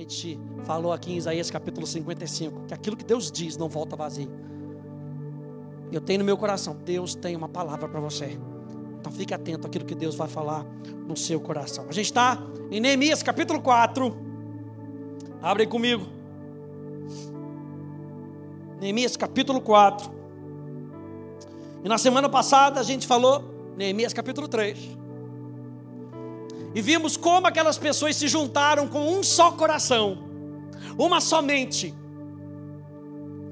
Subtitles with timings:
[0.00, 3.94] A gente falou aqui em Isaías capítulo 55 que aquilo que Deus diz não volta
[3.96, 4.30] vazio.
[5.92, 8.38] Eu tenho no meu coração, Deus tem uma palavra para você.
[8.98, 10.64] Então fique atento àquilo que Deus vai falar
[11.06, 11.84] no seu coração.
[11.86, 12.38] A gente está
[12.70, 14.16] em Neemias capítulo 4.
[15.42, 16.06] Abre comigo.
[18.80, 20.10] Neemias capítulo 4.
[21.84, 23.44] E na semana passada a gente falou
[23.76, 24.99] Neemias capítulo 3.
[26.74, 30.18] E vimos como aquelas pessoas se juntaram com um só coração,
[30.98, 31.94] uma só mente,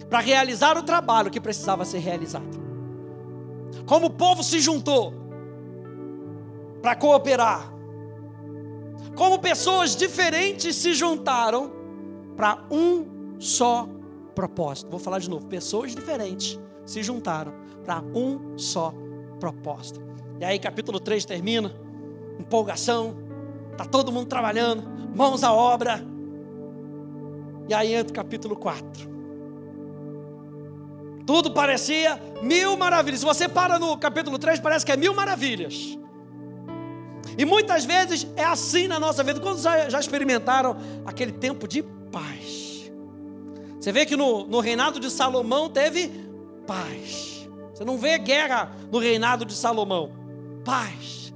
[0.08, 2.58] para realizar o trabalho que precisava ser realizado.
[3.86, 5.12] Como o povo se juntou
[6.80, 7.72] para cooperar.
[9.14, 11.72] Como pessoas diferentes se juntaram
[12.36, 13.88] para um só
[14.34, 14.90] propósito.
[14.90, 17.52] Vou falar de novo: pessoas diferentes se juntaram
[17.84, 18.94] para um só
[19.40, 20.00] propósito.
[20.40, 21.74] E aí, capítulo 3 termina,
[22.38, 23.16] empolgação,
[23.72, 24.82] está todo mundo trabalhando,
[25.14, 26.04] mãos à obra.
[27.68, 29.18] E aí entra o capítulo 4.
[31.26, 33.20] Tudo parecia mil maravilhas.
[33.20, 35.98] Se você para no capítulo 3, parece que é mil maravilhas.
[37.36, 39.38] E muitas vezes é assim na nossa vida.
[39.38, 42.90] Quando já, experimentaram aquele tempo de paz?
[43.78, 46.08] Você vê que no, no reinado de Salomão teve
[46.66, 47.48] paz.
[47.74, 50.10] Você não vê guerra no reinado de Salomão.
[50.64, 51.27] Paz.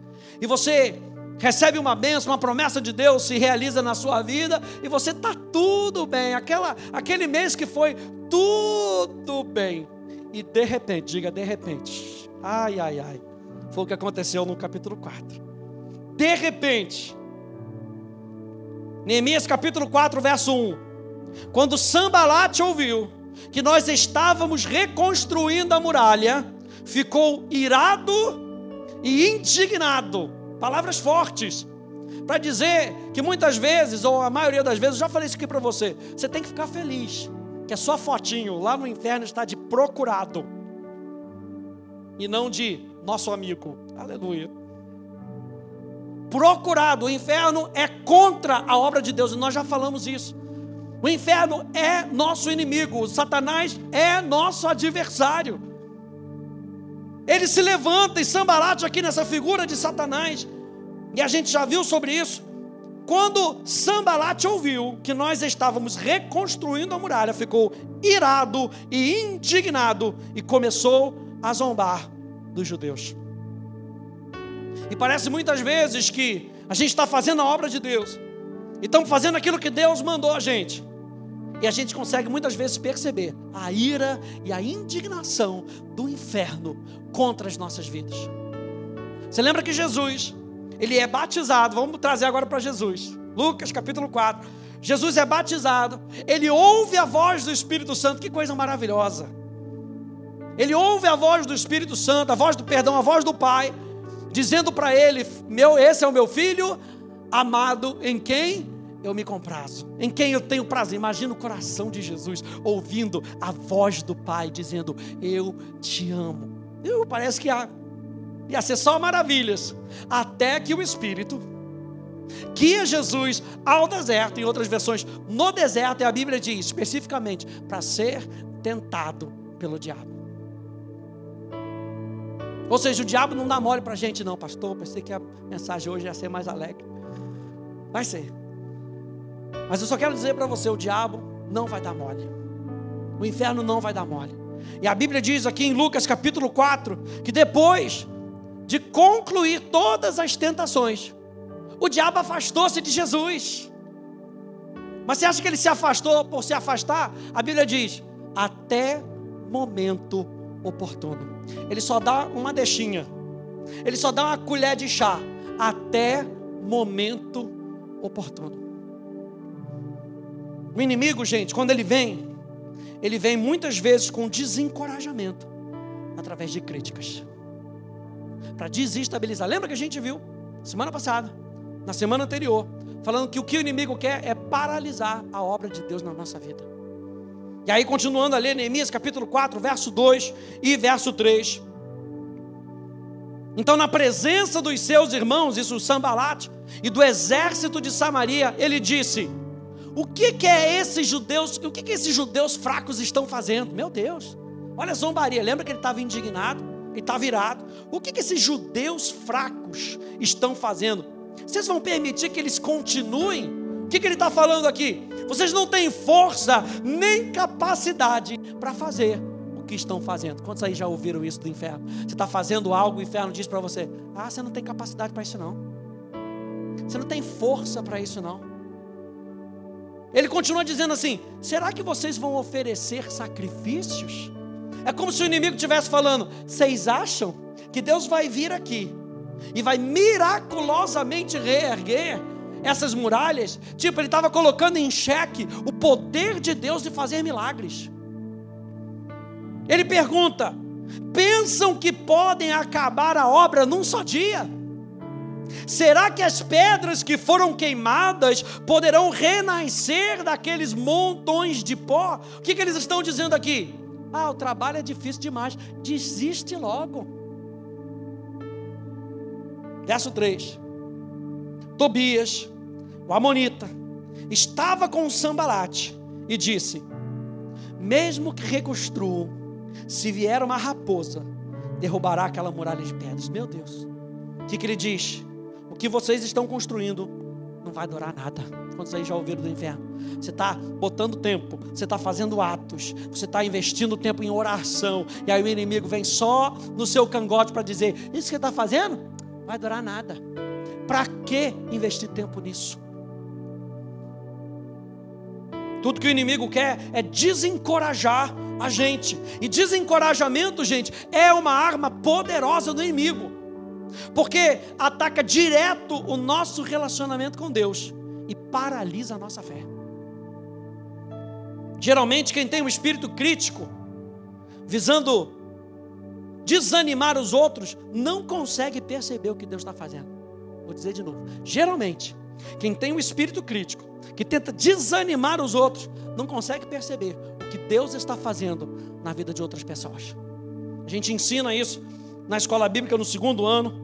[0.42, 1.00] E você
[1.38, 5.34] recebe uma bênção, uma promessa de Deus se realiza na sua vida e você está
[5.34, 6.34] tudo bem.
[6.34, 7.96] Aquela, aquele mês que foi
[8.28, 9.88] tudo bem.
[10.34, 13.22] E de repente, diga de repente, ai, ai, ai,
[13.70, 15.52] foi o que aconteceu no capítulo 4
[16.22, 17.16] de repente,
[19.04, 20.78] Neemias capítulo 4, verso 1.
[21.52, 23.10] Quando Sambalate ouviu
[23.50, 26.46] que nós estávamos reconstruindo a muralha,
[26.84, 28.12] ficou irado
[29.02, 30.30] e indignado.
[30.60, 31.66] Palavras fortes.
[32.26, 35.46] Para dizer que muitas vezes, ou a maioria das vezes, eu já falei isso aqui
[35.46, 35.96] para você.
[36.16, 37.30] Você tem que ficar feliz.
[37.66, 40.44] Que a sua fotinho lá no inferno está de procurado.
[42.18, 43.78] E não de nosso amigo.
[43.96, 44.62] Aleluia
[46.32, 47.04] procurado.
[47.04, 50.34] O inferno é contra a obra de Deus, e nós já falamos isso.
[51.02, 55.60] O inferno é nosso inimigo, Satanás é nosso adversário.
[57.26, 60.46] Ele se levanta e sambalate aqui nessa figura de Satanás,
[61.14, 62.42] e a gente já viu sobre isso.
[63.06, 67.72] Quando Sambalate ouviu que nós estávamos reconstruindo a muralha, ficou
[68.02, 72.08] irado e indignado e começou a zombar
[72.54, 73.16] dos judeus.
[74.90, 78.18] E parece muitas vezes que a gente está fazendo a obra de Deus.
[78.80, 80.84] E estamos fazendo aquilo que Deus mandou a gente.
[81.60, 85.64] E a gente consegue muitas vezes perceber a ira e a indignação
[85.94, 86.76] do inferno
[87.12, 88.16] contra as nossas vidas.
[89.30, 90.34] Você lembra que Jesus,
[90.80, 93.16] ele é batizado, vamos trazer agora para Jesus.
[93.36, 94.48] Lucas capítulo 4.
[94.80, 99.30] Jesus é batizado, ele ouve a voz do Espírito Santo, que coisa maravilhosa.
[100.58, 103.72] Ele ouve a voz do Espírito Santo, a voz do perdão, a voz do Pai
[104.32, 106.80] dizendo para ele: meu, esse é o meu filho
[107.30, 108.71] amado, em quem
[109.02, 110.96] eu me comprazo, em quem eu tenho prazer.
[110.96, 116.60] Imagina o coração de Jesus ouvindo a voz do Pai dizendo: Eu te amo.
[116.84, 117.68] Eu, parece que ia,
[118.48, 119.74] ia ser só maravilhas,
[120.08, 121.40] até que o Espírito
[122.54, 127.80] guia Jesus ao deserto, em outras versões, no deserto, e a Bíblia diz especificamente para
[127.82, 128.26] ser
[128.62, 130.12] tentado pelo diabo.
[132.68, 134.74] Ou seja, o diabo não dá mole para a gente, não, pastor.
[134.74, 136.84] Pensei que a mensagem hoje ia ser mais alegre.
[137.90, 138.41] Vai ser.
[139.68, 142.28] Mas eu só quero dizer para você: o diabo não vai dar mole.
[143.18, 144.34] O inferno não vai dar mole.
[144.80, 148.06] E a Bíblia diz aqui em Lucas capítulo 4 que depois
[148.66, 151.14] de concluir todas as tentações,
[151.78, 153.70] o diabo afastou-se de Jesus.
[155.06, 157.12] Mas você acha que ele se afastou por se afastar?
[157.34, 158.02] A Bíblia diz:
[158.34, 159.02] até
[159.50, 160.26] momento
[160.62, 161.42] oportuno.
[161.68, 163.06] Ele só dá uma deixinha.
[163.84, 165.18] Ele só dá uma colher de chá
[165.58, 166.24] até
[166.62, 167.50] momento
[168.00, 168.61] oportuno.
[170.74, 172.36] O inimigo, gente, quando ele vem,
[173.02, 175.46] ele vem muitas vezes com desencorajamento
[176.16, 177.24] através de críticas
[178.56, 179.48] para desestabilizar.
[179.48, 180.20] Lembra que a gente viu
[180.62, 181.32] semana passada,
[181.84, 182.66] na semana anterior,
[183.02, 186.38] falando que o que o inimigo quer é paralisar a obra de Deus na nossa
[186.38, 186.62] vida.
[187.66, 191.62] E aí, continuando a ler Neemias capítulo 4, verso 2 e verso 3.
[193.56, 196.50] Então, na presença dos seus irmãos, isso Sambalate,
[196.82, 199.30] e do exército de Samaria, ele disse:
[199.94, 203.74] O que, que é esses judeus, o que, que esses judeus fracos estão fazendo?
[203.74, 204.36] Meu Deus,
[204.76, 207.64] olha a zombaria, lembra que ele estava indignado, ele estava virado.
[207.90, 211.04] O que, que esses judeus fracos estão fazendo?
[211.46, 213.62] Vocês vão permitir que eles continuem
[213.92, 215.06] que, que ele está falando aqui?
[215.28, 219.20] Vocês não têm força nem capacidade para fazer
[219.54, 220.42] o que estão fazendo.
[220.42, 221.86] Quantos aí já ouviram isso do inferno?
[221.88, 225.22] Você está fazendo algo, o inferno diz para você: Ah, você não tem capacidade para
[225.22, 225.56] isso não.
[226.88, 228.40] Você não tem força para isso não.
[230.14, 234.30] Ele continua dizendo assim: será que vocês vão oferecer sacrifícios?
[234.84, 237.34] É como se o inimigo estivesse falando: vocês acham
[237.72, 238.92] que Deus vai vir aqui
[239.54, 242.20] e vai miraculosamente reerguer
[242.62, 243.58] essas muralhas?
[243.76, 247.90] Tipo, ele estava colocando em xeque o poder de Deus de fazer milagres.
[249.68, 250.54] Ele pergunta:
[251.12, 254.48] pensam que podem acabar a obra num só dia?
[255.66, 262.20] Será que as pedras que foram queimadas poderão renascer daqueles montões de pó?
[262.38, 263.74] O que, que eles estão dizendo aqui?
[264.12, 265.56] Ah, o trabalho é difícil demais.
[265.82, 267.06] Desiste logo.
[269.86, 270.60] Verso 3.
[271.78, 272.48] Tobias,
[273.08, 273.68] o Amonita,
[274.30, 275.98] estava com o Sambalate
[276.28, 276.82] e disse:
[277.80, 279.30] Mesmo que reconstruam,
[279.88, 281.24] se vier uma raposa,
[281.80, 283.28] derrubará aquela muralha de pedras.
[283.28, 283.86] Meu Deus.
[284.40, 285.24] O que, que ele diz?
[285.82, 287.10] Que vocês estão construindo
[287.64, 288.40] não vai durar nada.
[288.76, 289.98] Quantos aí já ouviram do inferno?
[290.14, 295.32] Você está botando tempo, você está fazendo atos, você está investindo tempo em oração, e
[295.32, 298.96] aí o inimigo vem só no seu cangote para dizer: Isso que você está fazendo?
[299.40, 300.16] Não vai durar nada.
[300.86, 302.78] Para que investir tempo nisso?
[305.82, 309.18] Tudo que o inimigo quer é desencorajar a gente.
[309.40, 313.41] E desencorajamento, gente, é uma arma poderosa do inimigo
[314.14, 317.92] porque ataca direto o nosso relacionamento com Deus
[318.28, 319.62] e paralisa a nossa fé.
[321.80, 323.68] Geralmente, quem tem um espírito crítico,
[324.66, 325.32] visando
[326.44, 330.06] desanimar os outros, não consegue perceber o que Deus está fazendo.
[330.64, 332.14] Vou dizer de novo: geralmente,
[332.58, 333.84] quem tem um espírito crítico,
[334.14, 338.68] que tenta desanimar os outros, não consegue perceber o que Deus está fazendo
[339.02, 340.14] na vida de outras pessoas.
[340.84, 341.82] A gente ensina isso
[342.28, 343.81] na escola bíblica no segundo ano,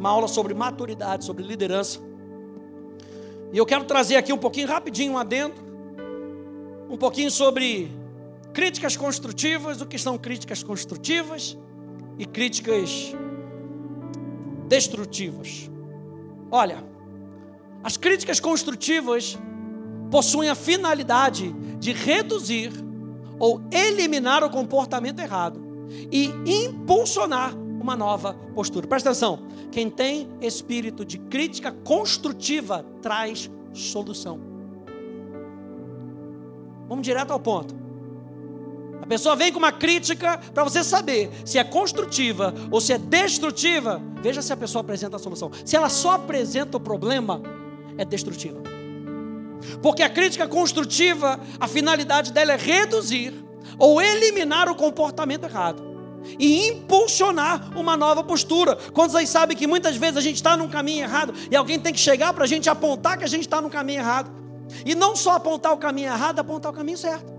[0.00, 2.00] uma aula sobre maturidade, sobre liderança.
[3.52, 5.54] E eu quero trazer aqui um pouquinho rapidinho um adendo,
[6.88, 7.92] um pouquinho sobre
[8.54, 11.56] críticas construtivas, o que são críticas construtivas
[12.18, 13.14] e críticas
[14.66, 15.70] destrutivas.
[16.50, 16.82] Olha,
[17.84, 19.38] as críticas construtivas
[20.10, 22.72] possuem a finalidade de reduzir
[23.38, 25.60] ou eliminar o comportamento errado
[26.10, 28.86] e impulsionar uma nova postura.
[28.86, 34.40] Presta atenção: quem tem espírito de crítica construtiva traz solução.
[36.88, 37.74] Vamos direto ao ponto.
[39.00, 42.98] A pessoa vem com uma crítica para você saber se é construtiva ou se é
[42.98, 44.00] destrutiva.
[44.20, 45.50] Veja se a pessoa apresenta a solução.
[45.64, 47.40] Se ela só apresenta o problema,
[47.96, 48.60] é destrutiva.
[49.82, 53.34] Porque a crítica construtiva, a finalidade dela é reduzir
[53.78, 55.89] ou eliminar o comportamento errado
[56.38, 58.76] e impulsionar uma nova postura.
[58.92, 61.92] Quantos aí sabem que muitas vezes a gente está num caminho errado e alguém tem
[61.92, 64.30] que chegar para a gente apontar que a gente está no caminho errado?
[64.84, 67.32] E não só apontar o caminho errado, apontar o caminho certo.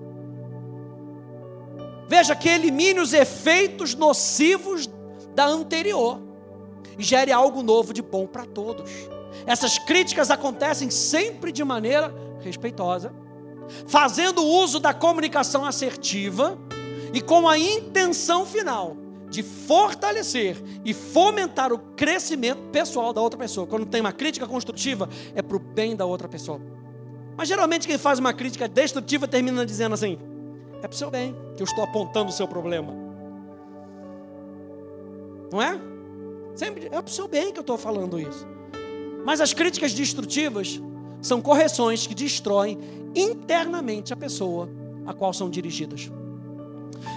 [2.08, 4.90] Veja que elimine os efeitos nocivos
[5.34, 6.20] da anterior
[6.98, 8.92] e gere algo novo de bom para todos.
[9.46, 13.14] Essas críticas acontecem sempre de maneira respeitosa,
[13.88, 16.58] fazendo uso da comunicação assertiva
[17.14, 18.96] e com a intenção final
[19.30, 23.66] de fortalecer e fomentar o crescimento pessoal da outra pessoa.
[23.66, 26.60] Quando tem uma crítica construtiva, é para o bem da outra pessoa.
[27.38, 30.20] Mas geralmente quem faz uma crítica destrutiva termina dizendo assim:
[30.78, 32.94] é para o seu bem que eu estou apontando o seu problema.
[35.52, 35.80] Não é?
[36.56, 38.46] Sempre é para o seu bem que eu estou falando isso.
[39.26, 40.82] Mas as críticas destrutivas
[41.22, 42.78] são correções que destroem
[43.16, 44.70] internamente a pessoa
[45.06, 46.12] a qual são dirigidas.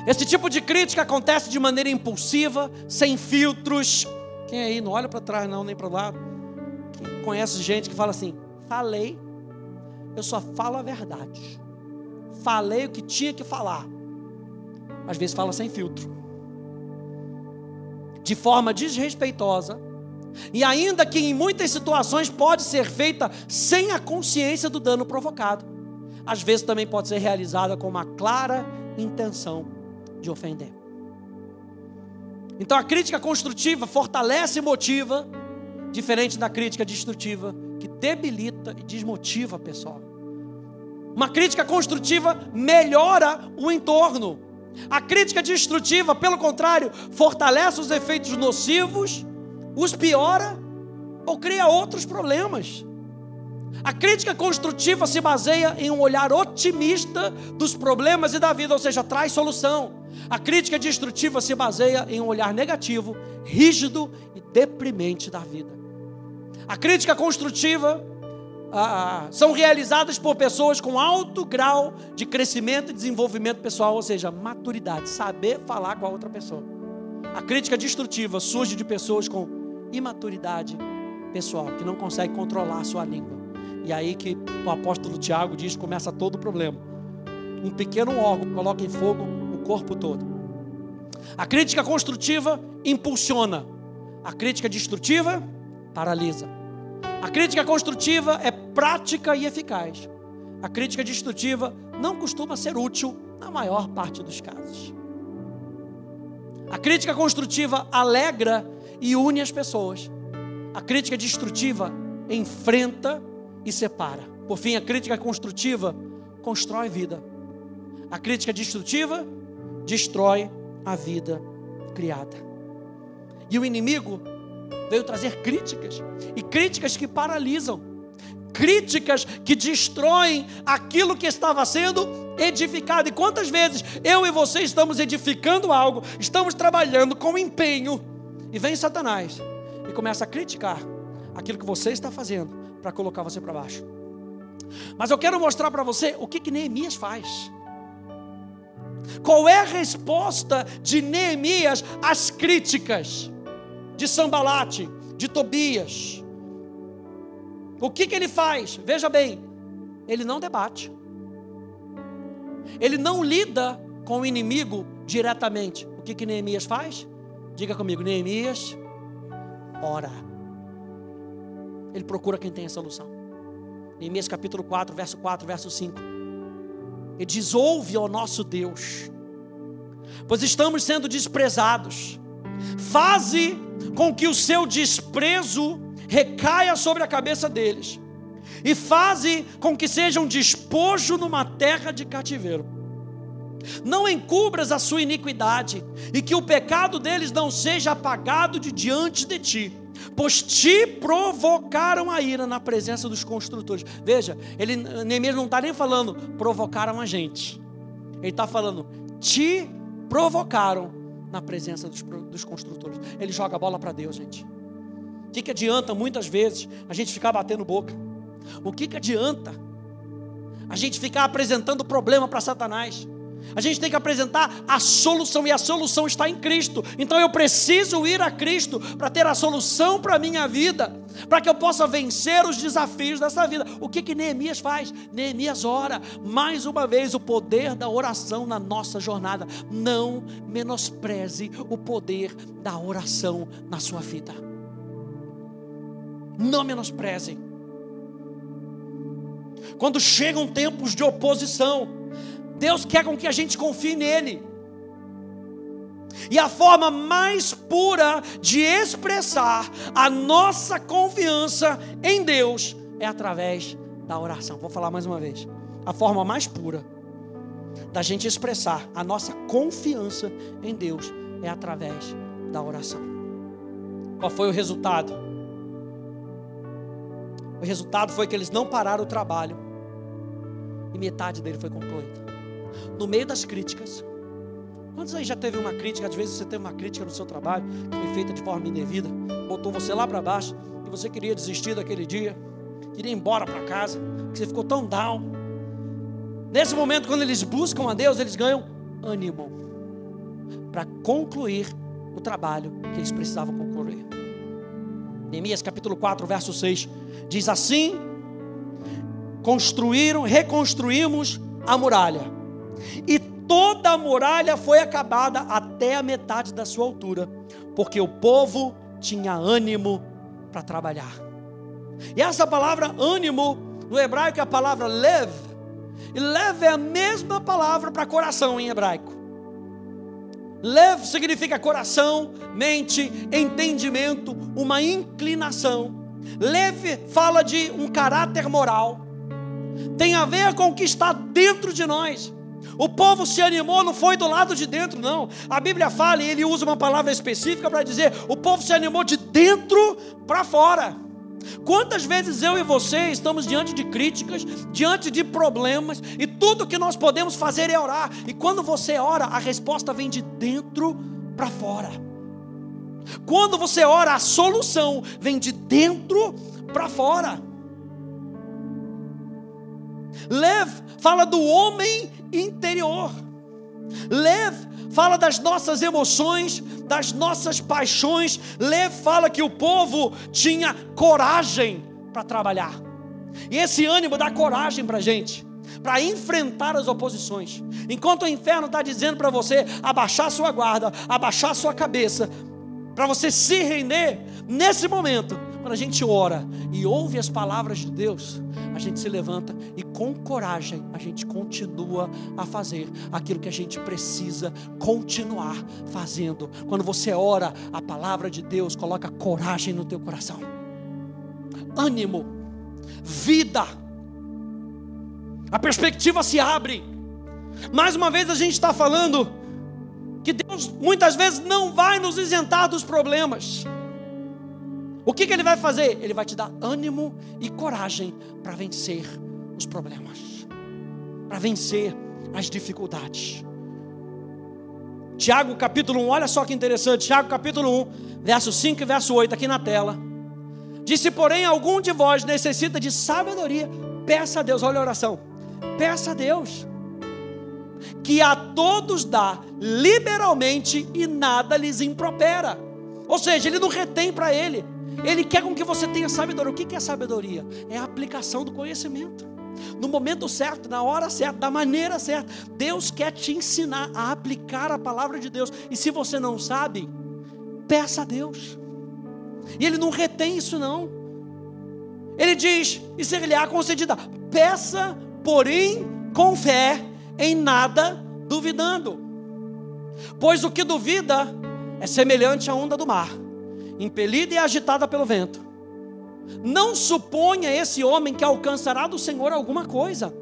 [0.07, 4.07] Esse tipo de crítica acontece de maneira impulsiva, sem filtros.
[4.49, 6.19] Quem aí não olha para trás não, nem para o lado.
[6.93, 8.35] Quem conhece gente que fala assim:
[8.69, 9.19] "Falei,
[10.17, 11.61] eu só falo a verdade.
[12.43, 13.87] Falei o que tinha que falar."
[15.07, 16.13] Às vezes fala sem filtro.
[18.23, 19.79] De forma desrespeitosa,
[20.53, 25.65] e ainda que em muitas situações pode ser feita sem a consciência do dano provocado.
[26.27, 29.67] Às vezes também pode ser realizada com uma clara intenção
[30.21, 30.73] de ofender.
[32.59, 35.27] Então a crítica construtiva fortalece e motiva,
[35.91, 40.01] diferente da crítica destrutiva, que debilita e desmotiva a pessoa.
[41.15, 44.39] Uma crítica construtiva melhora o entorno.
[44.91, 49.25] A crítica destrutiva, pelo contrário, fortalece os efeitos nocivos,
[49.77, 50.59] os piora
[51.27, 52.85] ou cria outros problemas.
[53.83, 58.79] A crítica construtiva se baseia em um olhar otimista dos problemas e da vida, ou
[58.79, 60.05] seja, traz solução.
[60.31, 65.71] A crítica destrutiva se baseia em um olhar negativo, rígido e deprimente da vida.
[66.67, 68.03] A crítica construtiva
[68.73, 74.31] ah, são realizadas por pessoas com alto grau de crescimento e desenvolvimento pessoal, ou seja,
[74.31, 76.63] maturidade, saber falar com a outra pessoa.
[77.35, 79.49] A crítica destrutiva surge de pessoas com
[79.93, 80.77] imaturidade
[81.33, 83.34] pessoal, que não consegue controlar a sua língua.
[83.85, 86.79] E aí que o apóstolo Tiago diz, começa todo o problema.
[87.63, 89.23] Um pequeno órgão coloca em fogo
[89.55, 90.25] o corpo todo.
[91.37, 93.67] A crítica construtiva impulsiona.
[94.25, 95.43] A crítica destrutiva
[95.93, 96.49] paralisa.
[97.23, 100.09] A crítica construtiva é prática e eficaz.
[100.63, 104.93] A crítica destrutiva não costuma ser útil na maior parte dos casos.
[106.71, 108.67] A crítica construtiva alegra
[109.01, 110.11] e une as pessoas.
[110.73, 111.93] A crítica destrutiva
[112.29, 113.23] enfrenta
[113.65, 114.23] e separa.
[114.47, 115.95] Por fim, a crítica construtiva
[116.43, 117.23] constrói vida.
[118.11, 119.27] A crítica destrutiva
[119.87, 120.51] destrói
[120.85, 121.41] a vida
[121.95, 122.37] criada.
[123.51, 124.21] E o inimigo
[124.91, 126.03] veio trazer críticas,
[126.37, 127.81] e críticas que paralisam,
[128.53, 132.07] críticas que destroem aquilo que estava sendo
[132.39, 133.09] edificado.
[133.09, 138.01] E quantas vezes eu e você estamos edificando algo, estamos trabalhando com empenho,
[138.53, 139.41] e vem Satanás
[139.89, 140.79] e começa a criticar
[141.35, 143.83] aquilo que você está fazendo para colocar você para baixo.
[144.99, 147.51] Mas eu quero mostrar para você o que, que Neemias faz.
[149.23, 153.33] Qual é a resposta de Neemias às críticas
[153.97, 154.87] de Sambalate,
[155.17, 156.23] de Tobias?
[157.81, 158.79] O que, que ele faz?
[158.85, 159.43] Veja bem,
[160.07, 160.93] ele não debate,
[162.79, 165.87] ele não lida com o inimigo diretamente.
[165.87, 167.09] O que, que Neemias faz?
[167.57, 168.77] Diga comigo, Neemias,
[169.83, 170.34] ora.
[171.95, 173.07] Ele procura quem tem a solução.
[174.01, 175.95] Neemias capítulo 4, verso 4, verso 5.
[177.17, 179.11] Ele diz: Ouve ao nosso Deus,
[180.27, 182.19] pois estamos sendo desprezados.
[182.77, 183.57] Faze
[183.95, 188.01] com que o seu desprezo recaia sobre a cabeça deles,
[188.65, 192.67] e faze com que sejam despojo numa terra de cativeiro.
[193.85, 199.27] Não encubras a sua iniquidade, e que o pecado deles não seja apagado de diante
[199.27, 199.84] de ti
[200.15, 203.85] pois te provocaram a ira na presença dos construtores.
[204.05, 207.61] Veja, ele Neemias não está nem falando provocaram a gente,
[208.21, 208.87] ele está falando
[209.21, 209.69] te
[210.09, 210.93] provocaram
[211.33, 213.01] na presença dos, dos construtores.
[213.19, 214.45] Ele joga a bola para Deus, gente.
[215.29, 217.93] O que, que adianta muitas vezes a gente ficar batendo boca?
[218.63, 219.53] O que, que adianta
[220.69, 223.09] a gente ficar apresentando problema para Satanás?
[223.55, 226.85] A gente tem que apresentar a solução e a solução está em Cristo.
[226.99, 230.95] Então eu preciso ir a Cristo para ter a solução para a minha vida,
[231.29, 233.65] para que eu possa vencer os desafios dessa vida.
[233.81, 234.93] O que que Neemias faz?
[235.13, 239.47] Neemias ora, mais uma vez o poder da oração na nossa jornada.
[239.71, 244.35] Não menospreze o poder da oração na sua vida.
[246.39, 247.39] Não menospreze.
[249.79, 251.89] Quando chegam tempos de oposição,
[252.57, 254.43] Deus quer com que a gente confie nele.
[256.31, 264.19] E a forma mais pura de expressar a nossa confiança em Deus é através da
[264.19, 264.57] oração.
[264.57, 265.47] Vou falar mais uma vez.
[265.85, 266.85] A forma mais pura
[267.93, 270.31] da gente expressar a nossa confiança
[270.63, 272.15] em Deus é através
[272.53, 273.01] da oração.
[274.21, 275.13] Qual foi o resultado?
[277.61, 279.57] O resultado foi que eles não pararam o trabalho
[280.93, 282.34] e metade dele foi concluído
[282.99, 284.05] no meio das críticas.
[284.95, 286.07] Quantos aí já teve uma crítica?
[286.07, 289.09] Às vezes você teve uma crítica no seu trabalho, que foi feita de forma indevida,
[289.49, 290.55] botou você lá para baixo,
[290.87, 292.37] e você queria desistir daquele dia,
[292.95, 293.99] queria ir embora para casa,
[294.33, 295.33] que você ficou tão down.
[296.53, 298.65] Nesse momento, quando eles buscam a Deus, eles ganham
[299.03, 299.51] ânimo
[300.71, 301.67] para concluir
[302.17, 304.07] o trabalho que eles precisavam concluir.
[305.31, 306.89] Neemias capítulo 4, verso 6
[307.29, 307.97] diz assim:
[309.43, 312.44] Construíram, reconstruímos a muralha
[313.07, 317.29] e toda a muralha foi acabada até a metade da sua altura,
[317.75, 320.03] porque o povo tinha ânimo
[320.51, 321.13] para trabalhar.
[322.17, 323.57] E essa palavra ânimo,
[323.89, 325.31] no hebraico é a palavra lev,
[326.15, 329.13] e lev é a mesma palavra para coração em hebraico.
[330.63, 335.95] Lev significa coração, mente, entendimento, uma inclinação.
[336.41, 339.05] Lev fala de um caráter moral.
[339.99, 342.33] Tem a ver com o que está dentro de nós.
[342.79, 345.29] O povo se animou, não foi do lado de dentro, não.
[345.49, 349.05] A Bíblia fala e ele usa uma palavra específica para dizer: o povo se animou
[349.05, 350.97] de dentro para fora.
[351.65, 356.79] Quantas vezes eu e você estamos diante de críticas, diante de problemas, e tudo que
[356.79, 360.97] nós podemos fazer é orar, e quando você ora, a resposta vem de dentro
[361.37, 361.91] para fora.
[363.27, 366.35] Quando você ora, a solução vem de dentro
[366.73, 367.41] para fora.
[370.31, 372.11] Lev fala do homem
[372.41, 373.11] interior.
[374.11, 374.55] Lev
[374.91, 378.39] fala das nossas emoções, das nossas paixões.
[378.59, 382.75] Lev fala que o povo tinha coragem para trabalhar.
[383.51, 385.45] E esse ânimo dá coragem para a gente,
[385.83, 387.63] para enfrentar as oposições.
[387.89, 392.31] Enquanto o inferno está dizendo para você abaixar sua guarda, abaixar sua cabeça,
[392.95, 397.91] para você se render, nesse momento, quando a gente ora e ouve as palavras de
[397.91, 398.39] Deus,
[398.75, 403.53] a gente se levanta e com coragem a gente continua a fazer aquilo que a
[403.53, 405.57] gente precisa continuar
[405.87, 406.51] fazendo.
[406.69, 410.39] Quando você ora, a palavra de Deus coloca coragem no teu coração,
[411.75, 412.27] ânimo,
[413.03, 413.65] vida,
[415.51, 416.85] a perspectiva se abre.
[417.73, 419.33] Mais uma vez a gente está falando
[420.23, 423.65] que Deus muitas vezes não vai nos isentar dos problemas.
[425.05, 425.99] O que, que ele vai fazer?
[426.01, 429.05] Ele vai te dar ânimo e coragem para vencer
[429.57, 430.47] os problemas,
[431.29, 431.95] para vencer
[432.33, 433.45] as dificuldades.
[435.17, 437.07] Tiago capítulo 1, olha só que interessante.
[437.07, 439.97] Tiago capítulo 1, verso 5 e verso 8, aqui na tela.
[440.85, 443.69] Disse, porém, algum de vós necessita de sabedoria,
[444.05, 445.19] peça a Deus, olha a oração.
[445.79, 446.67] Peça a Deus,
[448.03, 452.59] que a todos dá liberalmente e nada lhes impropera.
[453.09, 454.65] Ou seja, ele não retém para ele,
[455.03, 456.53] ele quer com que você tenha sabedoria.
[456.53, 457.45] O que é sabedoria?
[457.69, 459.27] É a aplicação do conhecimento.
[459.81, 462.33] No momento certo, na hora certa, da maneira certa.
[462.57, 465.53] Deus quer te ensinar a aplicar a palavra de Deus.
[465.71, 466.89] E se você não sabe,
[467.67, 468.59] peça a Deus.
[469.59, 470.89] E Ele não retém isso, não.
[472.19, 473.97] Ele diz: e se lhe há concedida,
[474.31, 476.81] peça, porém, com fé,
[477.19, 479.01] em nada duvidando.
[480.19, 481.35] Pois o que duvida
[481.81, 483.24] é semelhante à onda do mar
[483.79, 485.41] impelida e agitada pelo vento.
[486.43, 490.15] Não suponha esse homem que alcançará do Senhor alguma coisa.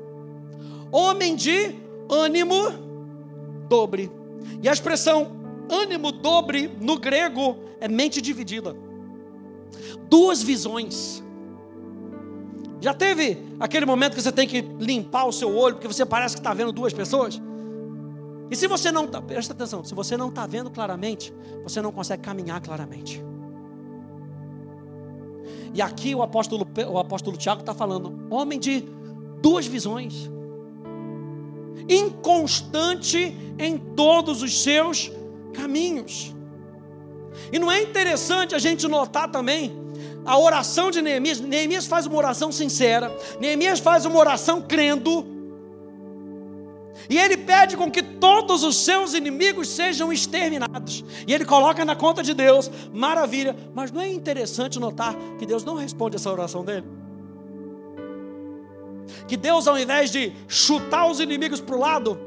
[0.91, 1.75] Homem de
[2.09, 2.57] ânimo
[3.69, 4.11] dobre.
[4.62, 5.33] E a expressão
[5.71, 8.77] ânimo dobre no grego é mente dividida.
[10.09, 11.23] Duas visões.
[12.81, 16.35] Já teve aquele momento que você tem que limpar o seu olho porque você parece
[16.35, 17.41] que está vendo duas pessoas?
[18.51, 21.91] E se você não está, presta atenção, se você não está vendo claramente, você não
[21.91, 23.25] consegue caminhar claramente.
[25.74, 28.85] E aqui o apóstolo, o apóstolo Tiago está falando, homem de
[29.40, 30.31] duas visões,
[31.88, 35.11] inconstante em todos os seus
[35.52, 36.35] caminhos.
[37.52, 39.72] E não é interessante a gente notar também
[40.24, 41.40] a oração de Neemias?
[41.40, 45.26] Neemias faz uma oração sincera, Neemias faz uma oração crendo,
[47.09, 51.05] e ele pede com que todos os seus inimigos sejam exterminados.
[51.26, 53.57] E ele coloca na conta de Deus, maravilha.
[53.74, 56.87] Mas não é interessante notar que Deus não responde essa oração dele?
[59.26, 62.18] Que Deus, ao invés de chutar os inimigos para o lado,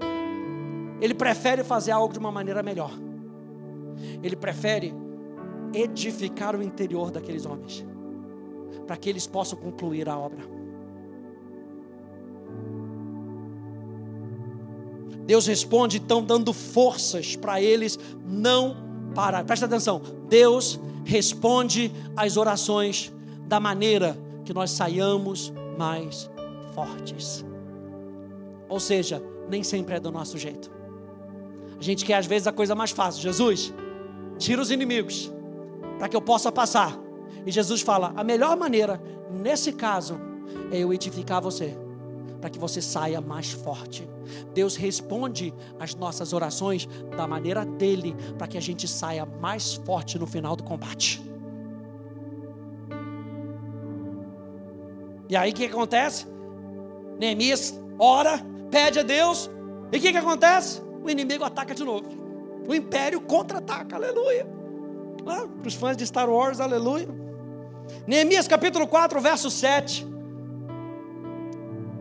[1.01, 2.91] ele prefere fazer algo de uma maneira melhor.
[4.21, 4.93] Ele prefere
[5.73, 7.85] edificar o interior daqueles homens,
[8.85, 10.54] para que eles possam concluir a obra.
[15.25, 18.77] Deus responde então dando forças para eles não
[19.15, 19.43] parar.
[19.43, 20.01] Presta atenção.
[20.29, 23.11] Deus responde às orações
[23.47, 26.29] da maneira que nós saiamos mais
[26.73, 27.43] fortes.
[28.69, 30.71] Ou seja, nem sempre é do nosso jeito.
[31.79, 33.21] A gente quer às vezes a coisa mais fácil.
[33.21, 33.73] Jesus,
[34.37, 35.31] tira os inimigos
[35.97, 36.97] para que eu possa passar.
[37.45, 40.19] E Jesus fala: a melhor maneira, nesse caso,
[40.71, 41.75] é eu edificar você
[42.39, 44.07] para que você saia mais forte.
[44.53, 50.17] Deus responde às nossas orações da maneira dele, para que a gente saia mais forte
[50.19, 51.23] no final do combate.
[55.29, 56.27] E aí o que acontece?
[57.19, 59.49] Neemias ora, pede a Deus,
[59.91, 60.81] e o que, que acontece?
[61.03, 62.09] O inimigo ataca de novo.
[62.67, 64.47] O império contra-ataca, aleluia.
[65.23, 67.07] Para os fãs de Star Wars, aleluia.
[68.07, 70.14] Neemias capítulo 4, verso 7.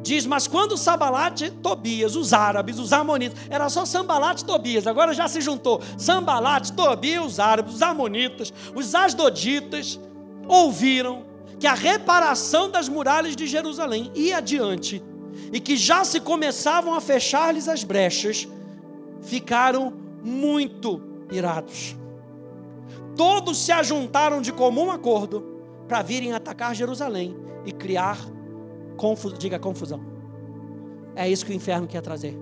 [0.04, 5.26] Diz, mas quando Sambalate Tobias, os árabes, os amonitas, era só Sambalate Tobias, agora já
[5.26, 9.98] se juntou Sambalate, Tobias, os árabes, os amonitas, os asdoditas,
[10.46, 11.24] ouviram
[11.58, 15.02] que a reparação das muralhas de Jerusalém ia adiante
[15.50, 18.46] e que já se começavam a fechar-lhes as brechas,
[19.22, 19.90] ficaram
[20.22, 21.00] muito
[21.32, 21.96] irados.
[23.16, 25.42] Todos se ajuntaram de comum acordo
[25.88, 28.18] para virem atacar Jerusalém e criar
[28.96, 30.00] confusão, diga confusão.
[31.14, 32.36] É isso que o inferno quer trazer.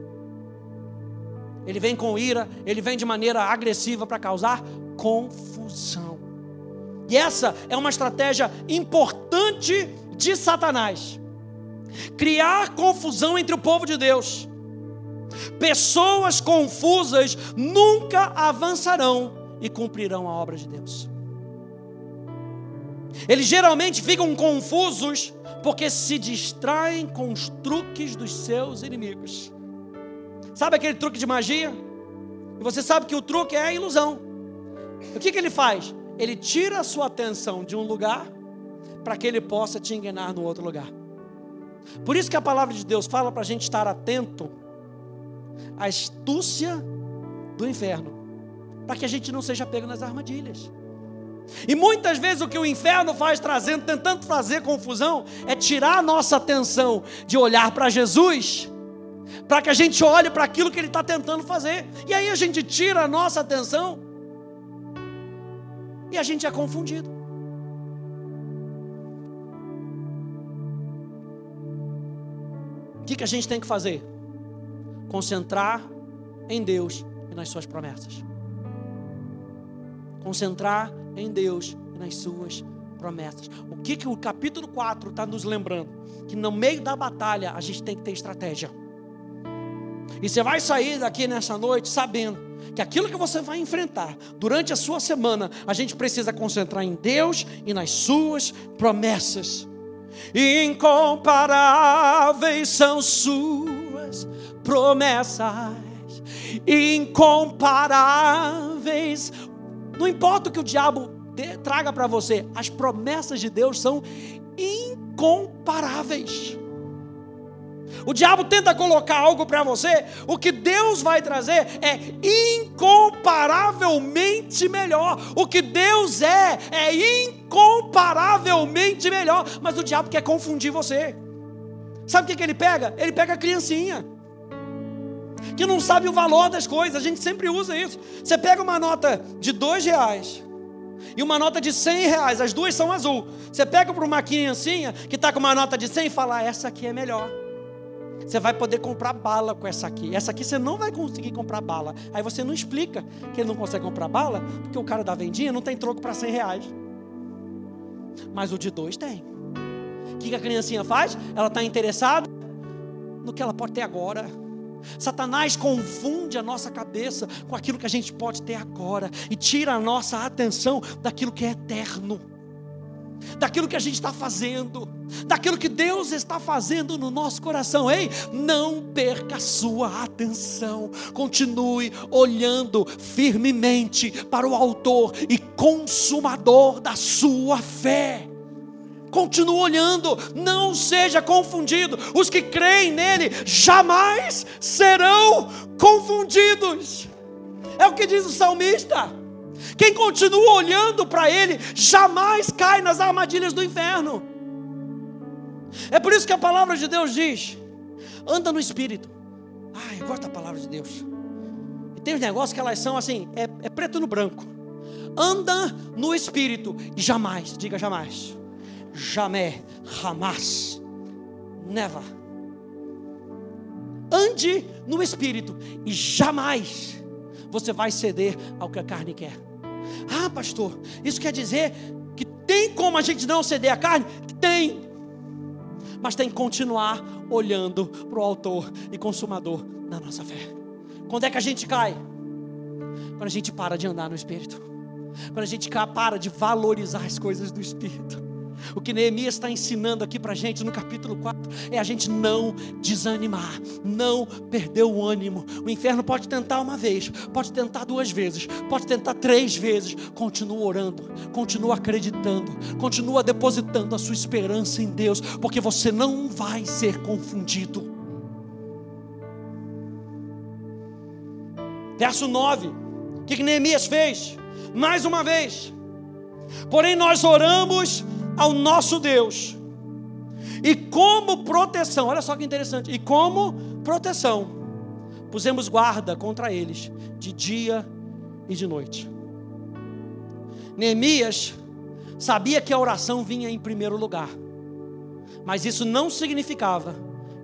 [1.67, 4.63] Ele vem com ira, ele vem de maneira agressiva para causar
[4.97, 6.19] confusão.
[7.09, 11.21] E essa é uma estratégia importante de Satanás.
[12.17, 14.49] Criar confusão entre o povo de Deus.
[15.59, 21.12] Pessoas confusas nunca avançarão e cumprirão a obra de Deus.
[23.29, 29.53] Eles geralmente ficam confusos porque se distraem com os truques dos seus inimigos.
[30.55, 31.73] Sabe aquele truque de magia?
[32.61, 34.21] E você sabe que o truque é a ilusão.
[35.15, 35.95] O que, que ele faz?
[36.19, 38.27] Ele tira a sua atenção de um lugar
[39.03, 40.89] para que ele possa te enganar no outro lugar.
[42.05, 44.51] Por isso que a palavra de Deus fala para a gente estar atento
[45.77, 46.77] à astúcia
[47.57, 48.13] do inferno,
[48.87, 50.71] para que a gente não seja pego nas armadilhas.
[51.67, 56.03] E muitas vezes o que o inferno faz trazendo, tentando fazer confusão, é tirar a
[56.03, 58.71] nossa atenção de olhar para Jesus,
[59.47, 61.87] para que a gente olhe para aquilo que ele está tentando fazer.
[62.07, 63.99] E aí a gente tira a nossa atenção
[66.11, 67.11] e a gente é confundido.
[73.01, 74.03] O que, que a gente tem que fazer?
[75.09, 75.83] Concentrar
[76.49, 78.25] em Deus e nas suas promessas.
[80.23, 82.65] Concentrar em Deus e nas suas
[82.99, 83.49] promessas.
[83.71, 85.91] O que, que o capítulo 4 está nos lembrando?
[86.29, 88.71] Que no meio da batalha a gente tem que ter estratégia.
[90.21, 92.39] E você vai sair daqui nessa noite sabendo
[92.75, 96.95] que aquilo que você vai enfrentar durante a sua semana, a gente precisa concentrar em
[96.95, 99.67] Deus e nas suas promessas.
[100.35, 104.29] Incomparáveis são suas
[104.63, 105.75] promessas,
[106.67, 109.33] incomparáveis
[109.99, 111.11] não importa o que o diabo
[111.63, 114.03] traga para você, as promessas de Deus são
[114.57, 116.59] incomparáveis.
[118.07, 122.01] O diabo tenta colocar algo para você, o que Deus vai trazer é
[122.63, 125.17] incomparavelmente melhor.
[125.37, 129.47] O que Deus é, é incomparavelmente melhor.
[129.61, 131.15] Mas o diabo quer confundir você.
[132.07, 132.95] Sabe o que, que ele pega?
[132.97, 134.12] Ele pega a criancinha
[135.57, 136.97] que não sabe o valor das coisas.
[136.97, 137.99] A gente sempre usa isso.
[138.23, 140.43] Você pega uma nota de dois reais
[141.17, 143.27] e uma nota de cem reais, as duas são azul.
[143.53, 146.43] Você pega para uma criancinha que está com uma nota de cem e fala: ah,
[146.43, 147.29] essa aqui é melhor.
[148.27, 150.15] Você vai poder comprar bala com essa aqui.
[150.15, 151.95] Essa aqui você não vai conseguir comprar bala.
[152.13, 155.53] Aí você não explica que ele não consegue comprar bala, porque o cara da vendinha
[155.53, 156.65] não tem troco para cem reais.
[158.33, 159.25] Mas o de dois tem.
[160.15, 161.19] O que a criancinha faz?
[161.35, 162.31] Ela está interessada
[163.25, 164.27] no que ela pode ter agora.
[164.99, 169.75] Satanás confunde a nossa cabeça com aquilo que a gente pode ter agora e tira
[169.75, 172.21] a nossa atenção daquilo que é eterno,
[173.39, 174.89] daquilo que a gente está fazendo,
[175.27, 177.91] daquilo que Deus está fazendo no nosso coração.
[177.91, 186.97] Ei, não perca a sua atenção, continue olhando firmemente para o Autor e Consumador da
[186.97, 188.32] sua fé.
[189.13, 191.99] Continua olhando, não seja confundido.
[192.15, 197.07] Os que creem nele jamais serão confundidos.
[197.79, 199.13] É o que diz o salmista.
[199.77, 204.23] Quem continua olhando para ele jamais cai nas armadilhas do inferno.
[205.91, 207.59] É por isso que a palavra de Deus diz:
[208.27, 209.11] anda no espírito.
[209.75, 211.05] Ai, eu gosto da palavra de Deus.
[211.99, 214.47] E tem uns negócios que elas são assim, é, é preto no branco.
[215.19, 218.41] Anda no espírito e jamais, diga jamais
[218.93, 220.81] jamais, jamais,
[221.67, 222.03] never.
[224.11, 227.03] Ande no espírito e jamais
[227.51, 229.33] você vai ceder ao que a carne quer.
[230.11, 231.73] Ah, pastor, isso quer dizer
[232.17, 234.05] que tem como a gente não ceder à carne?
[234.41, 234.81] Tem.
[236.01, 240.53] Mas tem que continuar olhando para o autor e consumador da nossa fé.
[241.09, 241.95] Quando é que a gente cai?
[243.17, 244.61] Quando a gente para de andar no espírito.
[245.27, 248.32] Quando a gente para de valorizar as coisas do espírito.
[248.75, 252.09] O que Neemias está ensinando aqui para a gente no capítulo 4 é a gente
[252.09, 255.45] não desanimar, não perder o ânimo.
[255.65, 259.95] O inferno pode tentar uma vez, pode tentar duas vezes, pode tentar três vezes.
[260.15, 266.65] Continua orando, continua acreditando, continua depositando a sua esperança em Deus, porque você não vai
[266.65, 267.93] ser confundido.
[271.99, 272.69] Verso 9:
[273.23, 274.37] o que, Neemias fez?
[274.75, 275.73] Mais uma vez.
[276.71, 278.05] Porém, nós oramos
[278.37, 279.57] ao nosso Deus.
[280.63, 284.49] E como proteção, olha só que interessante, e como proteção,
[285.31, 287.87] pusemos guarda contra eles, de dia
[288.49, 289.11] e de noite.
[290.77, 291.55] Neemias
[292.19, 294.29] sabia que a oração vinha em primeiro lugar,
[295.45, 296.95] mas isso não significava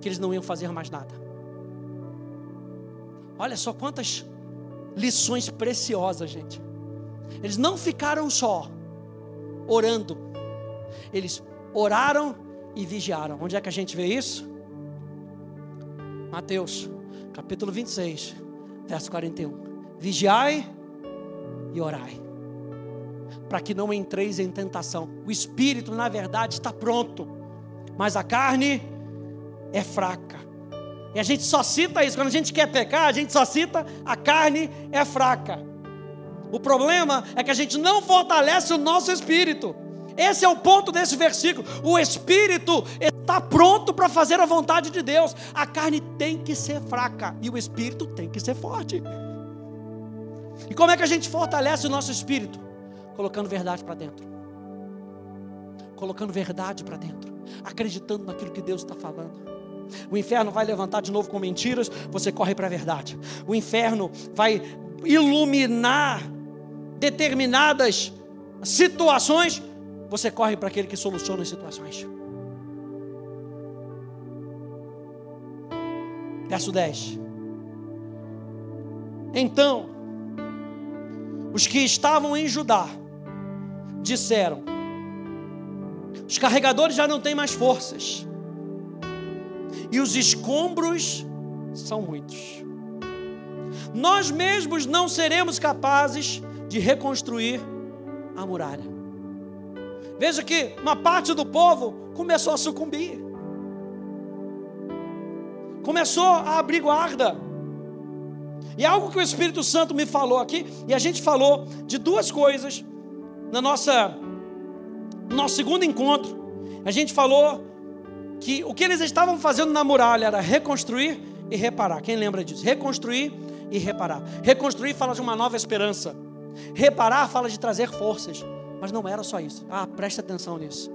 [0.01, 1.13] que eles não iam fazer mais nada.
[3.37, 4.25] Olha só quantas
[4.95, 6.61] lições preciosas, gente.
[7.41, 8.69] Eles não ficaram só
[9.67, 10.17] orando,
[11.13, 12.35] eles oraram
[12.75, 13.37] e vigiaram.
[13.41, 14.47] Onde é que a gente vê isso?
[16.31, 16.89] Mateus,
[17.33, 18.35] capítulo 26,
[18.87, 19.97] verso 41.
[19.97, 20.65] Vigiai
[21.73, 22.19] e orai,
[23.49, 25.09] para que não entreis em tentação.
[25.25, 27.27] O espírito, na verdade, está pronto,
[27.97, 28.81] mas a carne
[29.73, 30.37] é fraca.
[31.13, 33.85] E a gente só cita isso, quando a gente quer pecar, a gente só cita
[34.05, 35.59] a carne é fraca.
[36.51, 39.75] O problema é que a gente não fortalece o nosso espírito.
[40.19, 41.65] Esse é o ponto desse versículo.
[41.81, 45.33] O espírito está pronto para fazer a vontade de Deus.
[45.53, 49.01] A carne tem que ser fraca e o espírito tem que ser forte.
[50.69, 52.59] E como é que a gente fortalece o nosso espírito?
[53.15, 54.27] Colocando verdade para dentro.
[55.95, 57.33] Colocando verdade para dentro.
[57.63, 59.39] Acreditando naquilo que Deus está falando.
[60.11, 63.17] O inferno vai levantar de novo com mentiras, você corre para a verdade.
[63.47, 64.61] O inferno vai
[65.05, 66.21] iluminar
[66.99, 68.11] determinadas
[68.63, 69.61] situações,
[70.09, 72.05] você corre para aquele que soluciona as situações.
[76.47, 77.19] Verso 10.
[79.35, 79.87] Então,
[81.53, 82.87] os que estavam em Judá
[84.01, 84.63] disseram:
[86.27, 88.27] os carregadores já não têm mais forças,
[89.91, 91.23] e os escombros
[91.75, 92.63] são muitos.
[93.93, 97.59] Nós mesmos não seremos capazes de reconstruir
[98.35, 98.98] a muralha.
[100.19, 103.17] Veja que uma parte do povo começou a sucumbir,
[105.81, 107.35] começou a abrir guarda.
[108.77, 112.29] E algo que o Espírito Santo me falou aqui, e a gente falou de duas
[112.29, 112.83] coisas
[113.51, 114.15] na nossa
[115.29, 116.37] no nosso segundo encontro.
[116.83, 117.63] A gente falou
[118.39, 122.01] que o que eles estavam fazendo na muralha era reconstruir e reparar.
[122.01, 122.63] Quem lembra disso?
[122.63, 123.31] Reconstruir
[123.71, 124.21] e reparar.
[124.43, 126.15] Reconstruir fala de uma nova esperança.
[126.73, 128.43] Reparar fala de trazer forças.
[128.79, 129.65] Mas não era só isso.
[129.69, 130.91] Ah, preste atenção nisso.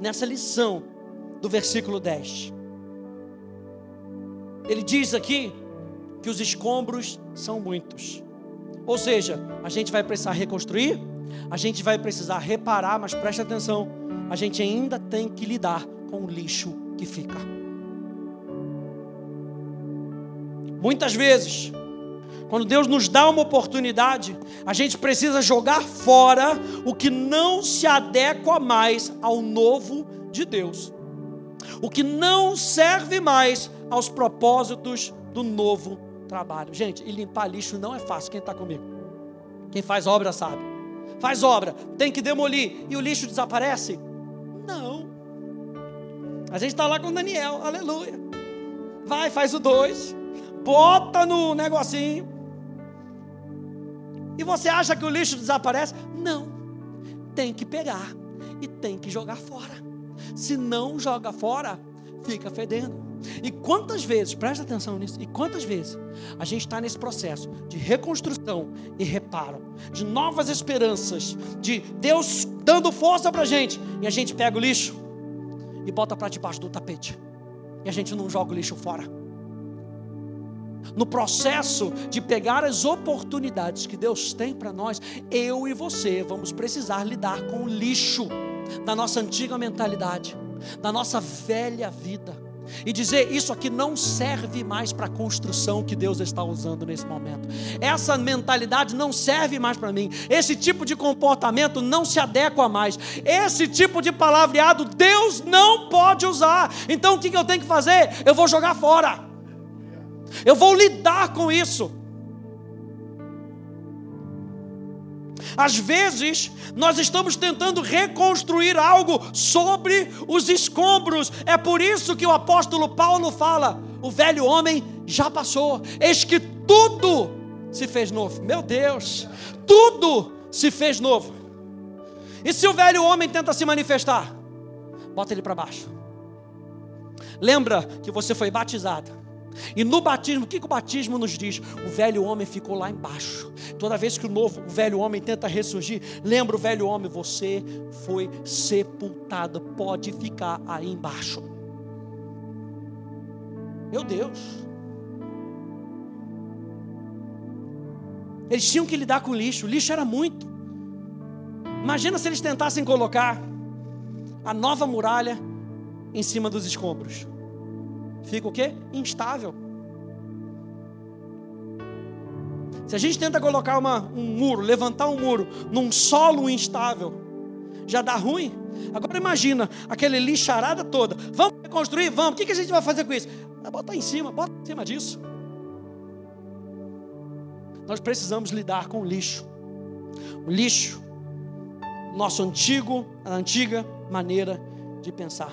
[0.00, 0.82] Nessa lição
[1.40, 2.52] do versículo 10.
[4.68, 5.52] Ele diz aqui
[6.22, 8.22] que os escombros são muitos.
[8.86, 11.00] Ou seja, a gente vai precisar reconstruir,
[11.50, 13.88] a gente vai precisar reparar, mas preste atenção,
[14.30, 17.38] a gente ainda tem que lidar com o lixo que fica.
[20.80, 21.72] Muitas vezes,
[22.52, 26.52] quando Deus nos dá uma oportunidade, a gente precisa jogar fora
[26.84, 30.92] o que não se adequa mais ao novo de Deus,
[31.80, 36.74] o que não serve mais aos propósitos do novo trabalho.
[36.74, 38.30] Gente, e limpar lixo não é fácil.
[38.30, 38.84] Quem está comigo?
[39.70, 40.62] Quem faz obra sabe.
[41.20, 43.98] Faz obra, tem que demolir e o lixo desaparece?
[44.68, 45.06] Não.
[46.50, 48.12] A gente está lá com Daniel, aleluia.
[49.06, 50.14] Vai, faz o dois,
[50.62, 52.31] bota no negocinho,
[54.42, 55.94] e você acha que o lixo desaparece?
[56.16, 56.48] Não.
[57.34, 58.12] Tem que pegar
[58.60, 59.72] e tem que jogar fora.
[60.34, 61.80] Se não joga fora,
[62.24, 63.00] fica fedendo.
[63.40, 65.96] E quantas vezes, presta atenção nisso, e quantas vezes
[66.40, 72.90] a gente está nesse processo de reconstrução e reparo, de novas esperanças, de Deus dando
[72.90, 74.96] força para a gente, e a gente pega o lixo
[75.86, 77.16] e bota para debaixo do tapete,
[77.84, 79.21] e a gente não joga o lixo fora
[80.96, 86.52] no processo de pegar as oportunidades que Deus tem para nós, eu e você vamos
[86.52, 88.28] precisar lidar com o lixo
[88.84, 90.36] da nossa antiga mentalidade,
[90.80, 92.52] da nossa velha vida.
[92.86, 97.04] E dizer isso aqui não serve mais para a construção que Deus está usando nesse
[97.04, 97.48] momento.
[97.80, 100.10] Essa mentalidade não serve mais para mim.
[100.30, 102.98] Esse tipo de comportamento não se adequa mais.
[103.24, 106.72] Esse tipo de palavreado Deus não pode usar.
[106.88, 108.10] Então o que eu tenho que fazer?
[108.24, 109.31] Eu vou jogar fora.
[110.44, 111.92] Eu vou lidar com isso.
[115.56, 121.32] Às vezes, nós estamos tentando reconstruir algo sobre os escombros.
[121.44, 126.40] É por isso que o apóstolo Paulo fala: o velho homem já passou, eis que
[126.40, 127.30] tudo
[127.70, 128.42] se fez novo.
[128.42, 129.28] Meu Deus,
[129.66, 131.34] tudo se fez novo.
[132.44, 134.34] E se o velho homem tenta se manifestar,
[135.14, 135.88] bota ele para baixo.
[137.40, 139.21] Lembra que você foi batizado
[139.76, 141.60] e no batismo, o que, que o batismo nos diz?
[141.84, 143.52] O velho homem ficou lá embaixo.
[143.78, 147.62] Toda vez que o novo, o velho homem tenta ressurgir, lembra o velho homem, você
[148.04, 151.42] foi sepultado, pode ficar aí embaixo.
[153.90, 154.38] Meu Deus.
[158.50, 160.46] Eles tinham que lidar com lixo, o lixo era muito.
[161.82, 163.40] Imagina se eles tentassem colocar
[164.44, 165.38] a nova muralha
[166.12, 167.26] em cima dos escombros.
[168.24, 168.74] Fica o quê?
[168.92, 169.54] Instável.
[172.86, 177.14] Se a gente tenta colocar uma, um muro, levantar um muro num solo instável,
[177.86, 178.52] já dá ruim.
[178.92, 181.16] Agora imagina aquele lixarada toda.
[181.32, 182.10] Vamos reconstruir?
[182.10, 182.32] Vamos.
[182.32, 183.28] O que, que a gente vai fazer com isso?
[183.62, 185.20] Vai botar em cima, bota em cima disso.
[187.86, 189.46] Nós precisamos lidar com o lixo.
[190.46, 191.02] O lixo,
[192.16, 194.60] nosso antigo, a antiga maneira
[195.00, 195.52] de pensar.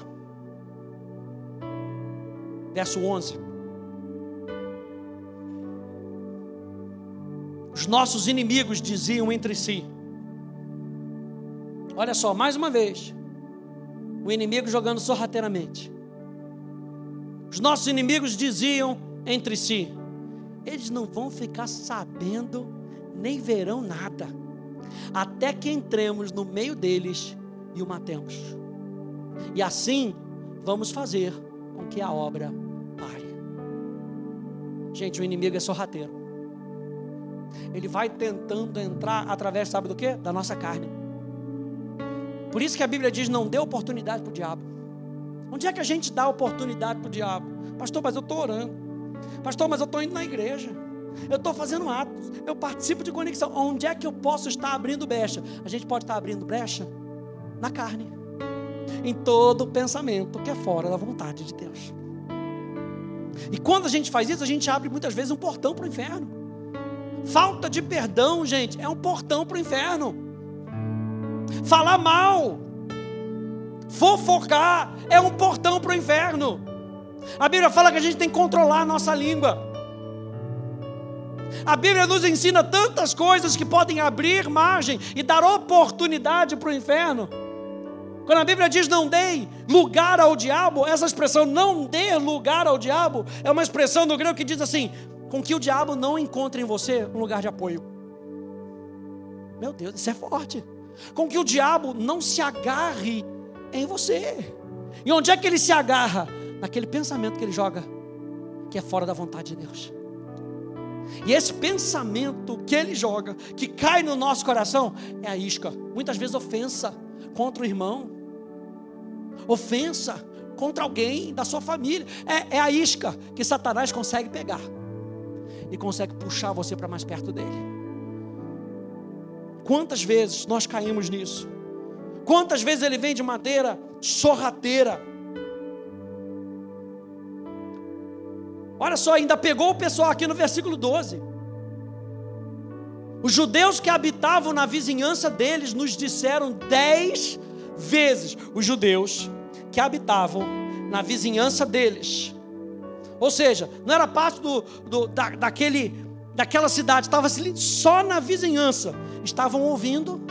[2.79, 3.37] Verso 11.
[7.73, 9.83] Os nossos inimigos diziam entre si:
[11.93, 13.13] Olha só, mais uma vez,
[14.23, 15.91] o inimigo jogando sorrateiramente.
[17.51, 19.93] Os nossos inimigos diziam entre si:
[20.65, 22.65] Eles não vão ficar sabendo,
[23.13, 24.29] nem verão nada,
[25.13, 27.35] até que entremos no meio deles
[27.75, 28.35] e o matemos.
[29.53, 30.15] E assim
[30.63, 31.33] vamos fazer
[31.75, 32.68] com que a obra.
[34.93, 36.11] Gente, o inimigo é sorrateiro.
[37.73, 40.15] Ele vai tentando entrar através, sabe do que?
[40.15, 40.89] Da nossa carne.
[42.51, 44.61] Por isso que a Bíblia diz: não dê oportunidade para o diabo.
[45.51, 47.47] Onde é que a gente dá oportunidade para o diabo?
[47.77, 48.73] Pastor, mas eu estou orando.
[49.43, 50.69] Pastor, mas eu estou indo na igreja.
[51.29, 52.31] Eu estou fazendo atos.
[52.45, 53.51] Eu participo de conexão.
[53.55, 55.43] Onde é que eu posso estar abrindo brecha?
[55.65, 56.87] A gente pode estar abrindo brecha
[57.59, 58.11] na carne.
[59.03, 61.93] Em todo pensamento que é fora da vontade de Deus.
[63.51, 65.87] E quando a gente faz isso, a gente abre muitas vezes um portão para o
[65.87, 66.27] inferno.
[67.25, 70.15] Falta de perdão, gente, é um portão para o inferno.
[71.63, 72.59] Falar mal,
[73.89, 76.61] fofocar, é um portão para o inferno.
[77.39, 79.67] A Bíblia fala que a gente tem que controlar a nossa língua.
[81.65, 86.73] A Bíblia nos ensina tantas coisas que podem abrir margem e dar oportunidade para o
[86.73, 87.27] inferno.
[88.29, 92.77] Quando a Bíblia diz não dê lugar ao diabo, essa expressão não dê lugar ao
[92.77, 94.91] diabo é uma expressão do grego que diz assim:
[95.31, 97.83] com que o diabo não encontre em você um lugar de apoio.
[99.59, 100.63] Meu Deus, isso é forte.
[101.15, 103.25] Com que o diabo não se agarre
[103.73, 104.53] em você.
[105.03, 106.27] E onde é que ele se agarra?
[106.61, 107.83] Naquele pensamento que ele joga,
[108.69, 109.91] que é fora da vontade de Deus.
[111.25, 115.71] E esse pensamento que ele joga, que cai no nosso coração, é a isca.
[115.71, 116.93] Muitas vezes ofensa
[117.33, 118.18] contra o irmão,
[119.47, 120.23] ofensa
[120.55, 122.05] contra alguém da sua família.
[122.25, 124.61] É, é a isca que Satanás consegue pegar
[125.71, 127.79] e consegue puxar você para mais perto dele.
[129.63, 131.47] Quantas vezes nós caímos nisso?
[132.25, 135.01] Quantas vezes ele vem de madeira sorrateira?
[138.79, 141.21] Olha só, ainda pegou o pessoal aqui no versículo 12.
[143.21, 147.37] Os judeus que habitavam na vizinhança deles nos disseram dez
[147.79, 148.37] vezes.
[148.53, 149.29] Os judeus
[149.71, 150.43] que habitavam
[150.91, 152.35] na vizinhança deles
[153.19, 155.93] ou seja, não era parte do, do, da, daquele,
[156.33, 158.95] daquela cidade, estava só na vizinhança.
[159.23, 160.21] Estavam ouvindo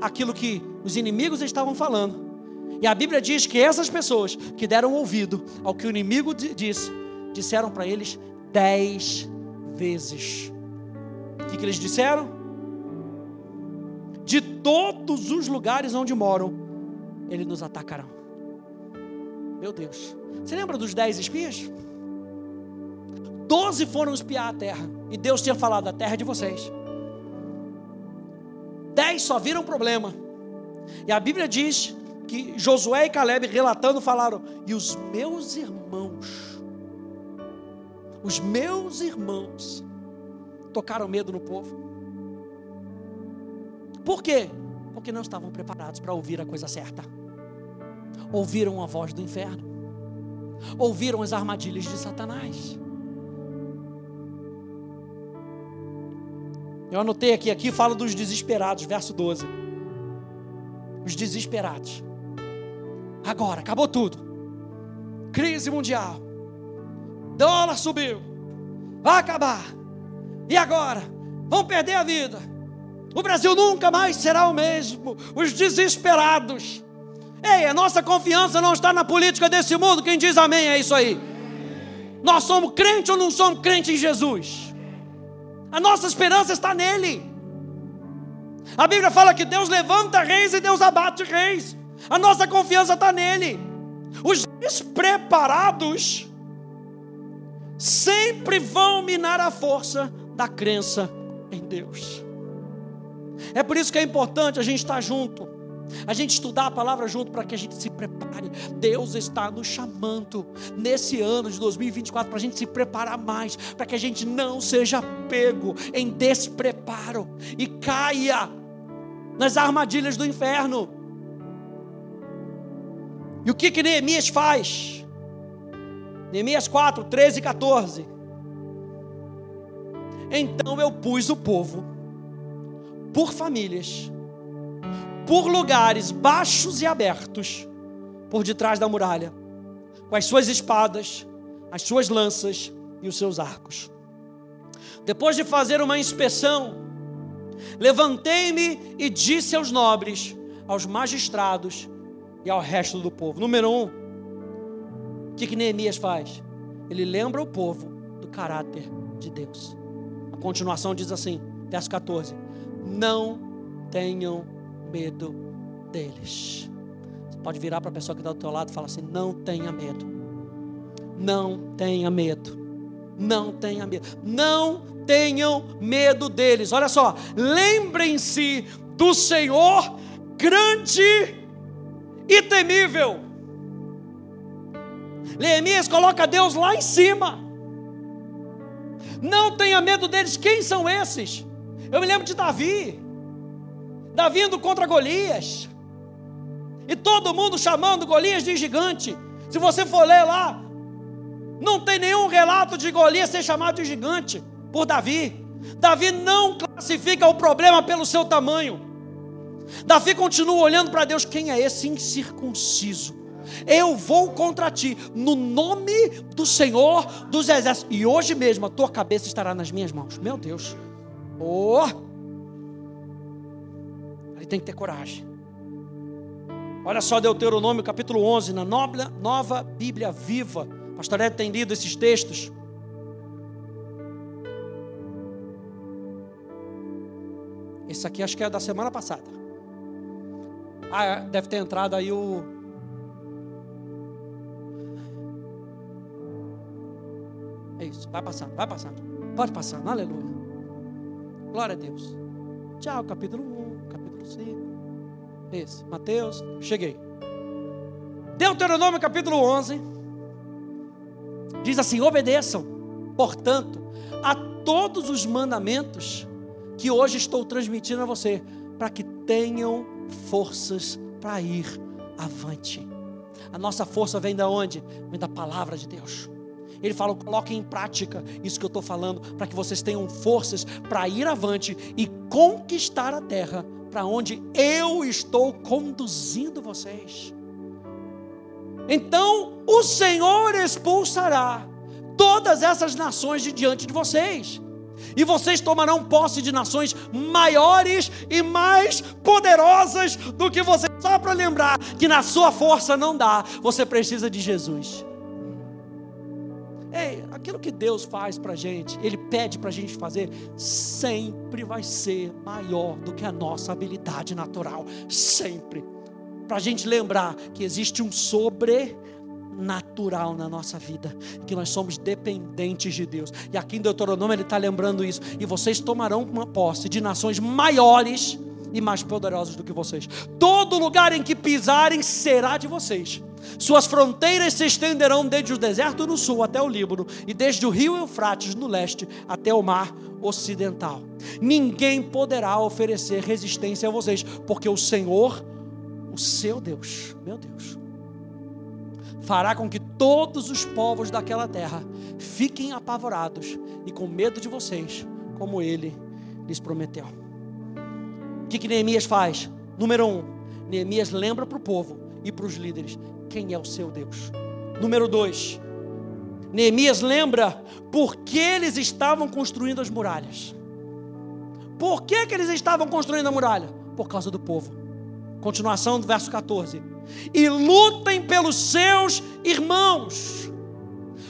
[0.00, 2.32] aquilo que os inimigos estavam falando.
[2.80, 6.90] E a Bíblia diz que essas pessoas que deram ouvido ao que o inimigo disse,
[7.32, 8.18] disseram para eles
[8.50, 9.28] dez
[9.74, 10.50] vezes.
[11.40, 12.40] O que, que eles disseram?
[14.24, 16.61] De todos os lugares onde moram,
[17.28, 18.08] eles nos atacarão.
[19.60, 20.16] Meu Deus.
[20.44, 21.70] Você lembra dos dez espias?
[23.46, 24.88] Doze foram espiar a terra.
[25.10, 26.72] E Deus tinha falado: a terra é de vocês.
[28.94, 30.12] Dez só viram problema.
[31.06, 31.94] E a Bíblia diz
[32.26, 36.60] que Josué e Caleb, relatando, falaram: E os meus irmãos,
[38.22, 39.84] os meus irmãos,
[40.72, 41.76] tocaram medo no povo.
[44.04, 44.48] Por quê?
[44.92, 47.02] Porque não estavam preparados para ouvir a coisa certa.
[48.32, 49.64] Ouviram a voz do inferno.
[50.78, 52.78] Ouviram as armadilhas de Satanás.
[56.90, 59.46] Eu anotei aqui, aqui fala dos desesperados, verso 12.
[61.06, 62.04] Os desesperados.
[63.26, 64.18] Agora, acabou tudo.
[65.32, 66.20] Crise mundial.
[67.36, 68.20] Dólar subiu.
[69.02, 69.64] Vai acabar.
[70.48, 71.02] E agora?
[71.48, 72.51] Vão perder a vida.
[73.14, 75.16] O Brasil nunca mais será o mesmo.
[75.34, 76.82] Os desesperados.
[77.42, 80.02] Ei, a nossa confiança não está na política desse mundo.
[80.02, 81.20] Quem diz amém é isso aí.
[82.22, 84.72] Nós somos crente ou não somos crente em Jesus?
[85.70, 87.30] A nossa esperança está nele.
[88.76, 91.76] A Bíblia fala que Deus levanta reis e Deus abate reis.
[92.08, 93.58] A nossa confiança está nele.
[94.22, 96.28] Os despreparados
[97.76, 101.10] sempre vão minar a força da crença
[101.50, 102.22] em Deus.
[103.54, 105.48] É por isso que é importante a gente estar junto.
[106.06, 108.50] A gente estudar a palavra junto para que a gente se prepare.
[108.76, 110.46] Deus está nos chamando
[110.76, 114.60] nesse ano de 2024 para a gente se preparar mais, para que a gente não
[114.60, 117.28] seja pego em despreparo
[117.58, 118.48] e caia
[119.38, 120.88] nas armadilhas do inferno.
[123.44, 125.04] E o que que Neemias faz?
[126.32, 128.06] Neemias 4, 13 e 14.
[130.30, 131.91] Então eu pus o povo
[133.12, 134.10] por famílias,
[135.26, 137.68] por lugares baixos e abertos,
[138.30, 139.32] por detrás da muralha,
[140.08, 141.26] com as suas espadas,
[141.70, 143.90] as suas lanças e os seus arcos.
[145.04, 146.76] Depois de fazer uma inspeção,
[147.78, 150.36] levantei-me e disse aos nobres,
[150.66, 151.88] aos magistrados
[152.44, 153.40] e ao resto do povo.
[153.40, 153.84] Número um,
[155.32, 156.42] o que, que Neemias faz?
[156.88, 157.88] Ele lembra o povo
[158.20, 158.88] do caráter
[159.18, 159.76] de Deus.
[160.32, 162.34] A continuação diz assim, verso 14:
[162.84, 163.38] Não
[163.90, 164.44] tenham
[164.90, 165.34] medo
[165.90, 166.70] deles.
[167.30, 169.32] Você pode virar para a pessoa que está do teu lado e falar assim: Não
[169.32, 170.06] tenha medo.
[171.18, 172.58] Não tenha medo.
[173.18, 174.06] Não tenha medo.
[174.24, 176.72] Não tenham medo deles.
[176.72, 178.62] Olha só, lembrem-se
[178.96, 179.96] do Senhor
[180.36, 181.02] grande
[182.28, 183.20] e temível.
[185.38, 187.38] Neemias coloca Deus lá em cima.
[189.20, 190.36] Não tenha medo deles.
[190.36, 191.46] Quem são esses?
[191.92, 192.98] Eu me lembro de Davi.
[194.14, 195.68] Davi indo contra Golias.
[196.88, 199.16] E todo mundo chamando Golias de gigante.
[199.50, 200.58] Se você for ler lá,
[201.60, 205.38] não tem nenhum relato de Golias ser chamado de gigante por Davi.
[205.76, 208.80] Davi não classifica o problema pelo seu tamanho.
[209.84, 213.14] Davi continua olhando para Deus: quem é esse incircunciso?
[213.66, 217.94] Eu vou contra ti, no nome do Senhor dos Exércitos.
[217.94, 220.18] E hoje mesmo a tua cabeça estará nas minhas mãos.
[220.18, 220.74] Meu Deus.
[221.40, 221.86] Oh!
[224.36, 225.24] Ele tem que ter coragem.
[226.84, 230.66] Olha só Deuteronômio capítulo 11, na nova Bíblia viva.
[230.96, 232.50] Pastor Ed tem lido esses textos.
[237.88, 239.22] Esse aqui acho que é da semana passada.
[240.90, 242.42] Ah, é, deve ter entrado aí o.
[247.78, 249.02] É isso, vai passando, vai passando.
[249.36, 250.41] Pode passar, aleluia.
[251.52, 252.16] Glória a Deus.
[252.80, 254.72] Tchau, capítulo 1, capítulo 5.
[255.52, 256.98] Isso, Mateus, cheguei.
[258.38, 259.78] Deuteronômio capítulo 11.
[261.62, 262.64] Diz assim: obedeçam,
[263.14, 263.80] portanto,
[264.22, 264.34] a
[264.64, 266.26] todos os mandamentos
[266.78, 268.42] que hoje estou transmitindo a você,
[268.78, 269.84] para que tenham
[270.30, 271.66] forças para ir
[272.16, 272.88] avante.
[273.52, 274.82] A nossa força vem da onde?
[275.10, 276.31] Vem da palavra de Deus.
[276.82, 280.64] Ele fala: coloquem em prática isso que eu estou falando, para que vocês tenham forças
[280.88, 287.32] para ir avante e conquistar a terra para onde eu estou conduzindo vocês.
[288.88, 291.68] Então o Senhor expulsará
[292.16, 294.60] todas essas nações de diante de vocês
[295.16, 300.90] e vocês tomarão posse de nações maiores e mais poderosas do que vocês.
[301.00, 305.04] Só para lembrar que na sua força não dá, você precisa de Jesus.
[306.92, 311.64] Ei, aquilo que Deus faz para a gente, Ele pede para a gente fazer, sempre
[311.64, 314.84] vai ser maior do que a nossa habilidade natural.
[315.08, 315.82] Sempre.
[316.46, 318.94] Para a gente lembrar que existe um sobre
[319.56, 321.16] natural na nossa vida,
[321.46, 323.32] que nós somos dependentes de Deus.
[323.52, 325.20] E aqui em Deuteronômio ele está lembrando isso.
[325.38, 328.38] E vocês tomarão uma posse de nações maiores
[328.72, 330.08] e mais poderosas do que vocês.
[330.38, 333.22] Todo lugar em que pisarem será de vocês.
[333.58, 337.70] Suas fronteiras se estenderão desde o deserto no sul até o Líbano, e desde o
[337.70, 341.02] rio Eufrates no leste até o mar ocidental.
[341.40, 345.44] Ninguém poderá oferecer resistência a vocês, porque o Senhor,
[346.12, 347.78] o seu Deus, meu Deus,
[349.22, 351.82] fará com que todos os povos daquela terra
[352.18, 355.06] fiquem apavorados e com medo de vocês,
[355.38, 355.96] como ele
[356.46, 357.06] lhes prometeu.
[358.44, 359.50] O que, que Neemias faz?
[359.78, 360.22] Número um,
[360.68, 362.98] Neemias lembra para o povo e para os líderes
[363.32, 364.30] quem é o seu Deus.
[364.80, 365.58] Número dois,
[366.52, 367.50] Neemias lembra
[367.90, 370.54] por que eles estavam construindo as muralhas.
[371.78, 373.68] Por que, que eles estavam construindo a muralha?
[373.96, 374.72] Por causa do povo.
[375.40, 376.80] Continuação do verso 14
[377.34, 380.50] e lutem pelos seus irmãos.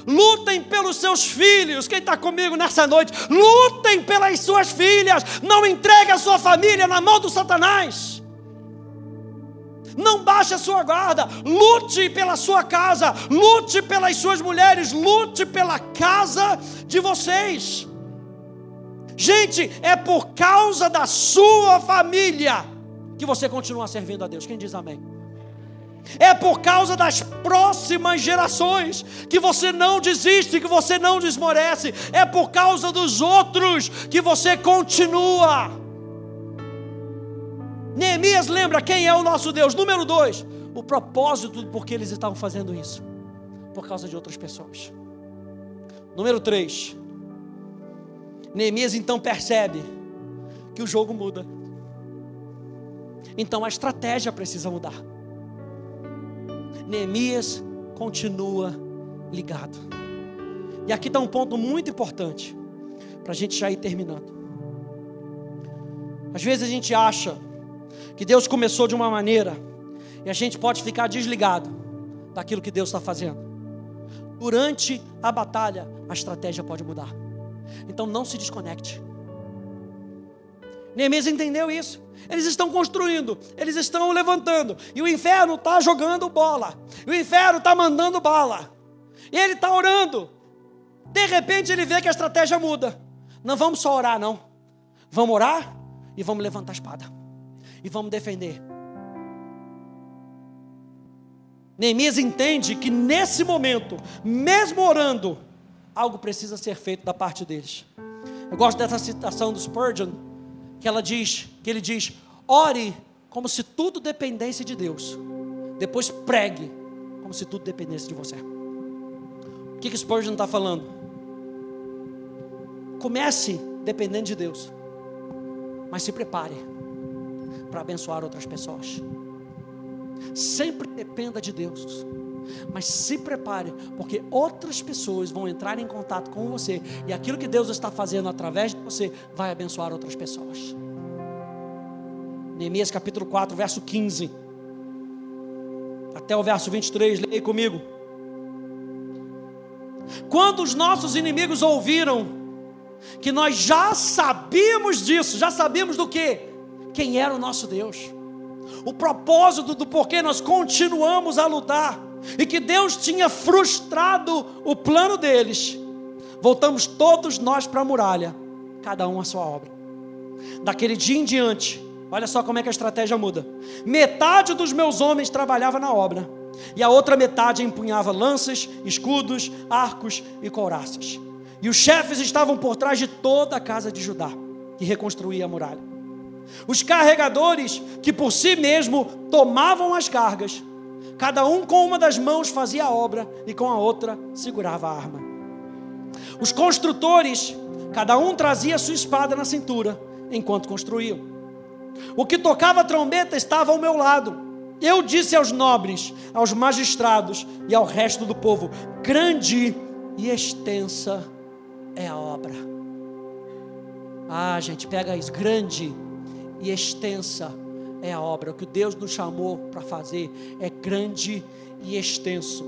[0.06, 1.86] Lutem pelos seus filhos.
[1.86, 3.12] Quem está comigo nessa noite?
[3.30, 5.40] Lutem pelas suas filhas.
[5.42, 8.21] Não entregue a sua família na mão do Satanás.
[9.96, 11.28] Não baixe a sua guarda.
[11.44, 13.14] Lute pela sua casa.
[13.30, 14.92] Lute pelas suas mulheres.
[14.92, 17.86] Lute pela casa de vocês.
[19.16, 22.64] Gente, é por causa da sua família
[23.18, 24.46] que você continua servindo a Deus.
[24.46, 25.00] Quem diz amém?
[26.18, 31.94] É por causa das próximas gerações que você não desiste, que você não desmorece.
[32.12, 35.81] É por causa dos outros que você continua.
[38.22, 39.74] Neemias lembra quem é o nosso Deus.
[39.74, 43.02] Número dois, o propósito por que eles estavam fazendo isso.
[43.74, 44.92] Por causa de outras pessoas.
[46.16, 46.96] Número três,
[48.54, 49.82] Neemias então percebe
[50.72, 51.44] que o jogo muda.
[53.36, 54.94] Então a estratégia precisa mudar.
[56.86, 57.64] Neemias
[57.96, 58.72] continua
[59.32, 59.76] ligado.
[60.86, 62.56] E aqui está um ponto muito importante,
[63.24, 64.32] para a gente já ir terminando.
[66.32, 67.36] Às vezes a gente acha
[68.16, 69.56] que Deus começou de uma maneira
[70.24, 71.70] e a gente pode ficar desligado
[72.34, 73.38] daquilo que Deus está fazendo.
[74.38, 77.08] Durante a batalha, a estratégia pode mudar.
[77.88, 79.00] Então não se desconecte.
[80.94, 82.02] Neemias entendeu isso.
[82.28, 86.74] Eles estão construindo, eles estão levantando, e o inferno está jogando bola,
[87.06, 88.70] e o inferno está mandando bala,
[89.30, 90.30] e ele está orando.
[91.06, 93.00] De repente ele vê que a estratégia muda.
[93.42, 94.38] Não vamos só orar, não.
[95.10, 95.76] Vamos orar
[96.16, 97.04] e vamos levantar a espada,
[97.82, 98.60] e vamos defender.
[101.76, 105.38] Neemias entende que nesse momento, mesmo orando,
[105.94, 107.84] algo precisa ser feito da parte deles.
[108.50, 110.10] Eu gosto dessa citação do Spurgeon,
[110.78, 112.12] que ela diz, que ele diz:
[112.46, 112.94] ore
[113.28, 115.18] como se tudo dependesse de Deus.
[115.78, 116.70] Depois pregue
[117.22, 118.36] como se tudo dependesse de você.
[118.36, 120.84] O que que Spurgeon está falando?
[123.00, 124.70] Comece dependendo de Deus,
[125.90, 126.71] mas se prepare
[127.72, 129.02] para abençoar outras pessoas.
[130.34, 132.06] Sempre dependa de Deus.
[132.72, 137.48] Mas se prepare, porque outras pessoas vão entrar em contato com você, e aquilo que
[137.48, 140.76] Deus está fazendo através de você vai abençoar outras pessoas.
[142.56, 144.30] Neemias capítulo 4, verso 15
[146.14, 147.80] até o verso 23, leia comigo.
[150.28, 152.26] Quando os nossos inimigos ouviram
[153.20, 156.51] que nós já sabíamos disso, já sabíamos do que?
[156.92, 158.12] Quem era o nosso Deus,
[158.84, 161.98] o propósito do porquê nós continuamos a lutar
[162.38, 165.78] e que Deus tinha frustrado o plano deles,
[166.40, 168.34] voltamos todos nós para a muralha,
[168.82, 169.70] cada um a sua obra.
[170.62, 173.46] Daquele dia em diante, olha só como é que a estratégia muda.
[173.84, 176.28] Metade dos meus homens trabalhava na obra,
[176.76, 181.18] e a outra metade empunhava lanças, escudos, arcos e couraças.
[181.60, 184.30] E os chefes estavam por trás de toda a casa de Judá,
[184.78, 185.91] que reconstruía a muralha.
[186.66, 190.62] Os carregadores, que por si mesmo tomavam as cargas,
[191.22, 194.96] Cada um com uma das mãos fazia a obra e com a outra segurava a
[194.96, 195.20] arma.
[196.40, 197.56] Os construtores,
[197.92, 200.00] cada um trazia sua espada na cintura
[200.32, 201.20] enquanto construíam.
[202.16, 204.36] O que tocava trombeta estava ao meu lado.
[204.80, 208.68] Eu disse aos nobres, aos magistrados e ao resto do povo:
[209.00, 209.76] grande
[210.18, 211.24] e extensa
[211.94, 212.54] é a obra.
[214.28, 215.94] Ah, gente, pega isso, grande
[216.62, 217.52] e extensa
[218.00, 218.52] é a obra.
[218.52, 221.44] O que Deus nos chamou para fazer é grande
[221.82, 222.64] e extenso.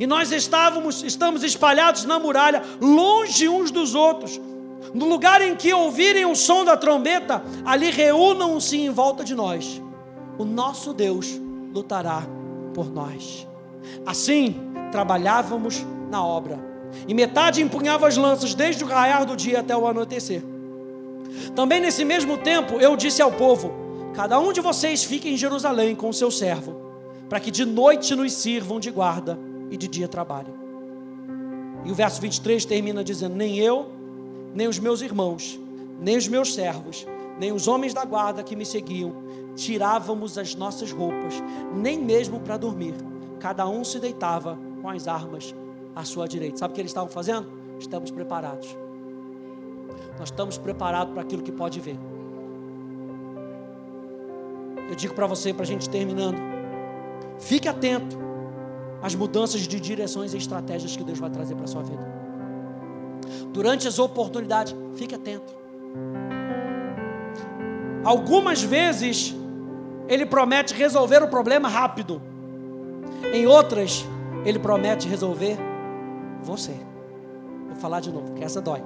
[0.00, 4.40] E nós estávamos, estamos espalhados na muralha, longe uns dos outros.
[4.94, 9.80] No lugar em que ouvirem o som da trombeta, ali reúnam-se em volta de nós.
[10.38, 11.38] O nosso Deus
[11.72, 12.22] lutará
[12.74, 13.46] por nós.
[14.06, 14.56] Assim,
[14.90, 16.58] trabalhávamos na obra.
[17.06, 20.42] E metade empunhava as lanças desde o raiar do dia até o anoitecer.
[21.54, 23.72] Também nesse mesmo tempo, eu disse ao povo:
[24.14, 26.74] Cada um de vocês fique em Jerusalém com o seu servo,
[27.28, 29.38] para que de noite nos sirvam de guarda
[29.70, 30.54] e de dia trabalhem.
[31.84, 33.90] E o verso 23 termina dizendo: Nem eu,
[34.54, 35.58] nem os meus irmãos,
[36.00, 37.06] nem os meus servos,
[37.38, 39.14] nem os homens da guarda que me seguiam,
[39.54, 41.34] tirávamos as nossas roupas,
[41.74, 42.94] nem mesmo para dormir.
[43.38, 45.54] Cada um se deitava com as armas
[45.94, 46.58] à sua direita.
[46.58, 47.46] Sabe o que eles estavam fazendo?
[47.78, 48.76] Estamos preparados.
[50.18, 51.96] Nós estamos preparados para aquilo que pode ver.
[54.88, 56.38] Eu digo para você, para a gente terminando,
[57.38, 58.18] fique atento
[59.02, 62.04] às mudanças de direções e estratégias que Deus vai trazer para a sua vida.
[63.52, 65.54] Durante as oportunidades, fique atento.
[68.02, 69.34] Algumas vezes,
[70.08, 72.22] Ele promete resolver o problema rápido,
[73.32, 74.06] em outras,
[74.44, 75.58] Ele promete resolver
[76.42, 76.74] você.
[77.66, 78.82] Vou falar de novo, porque essa dói.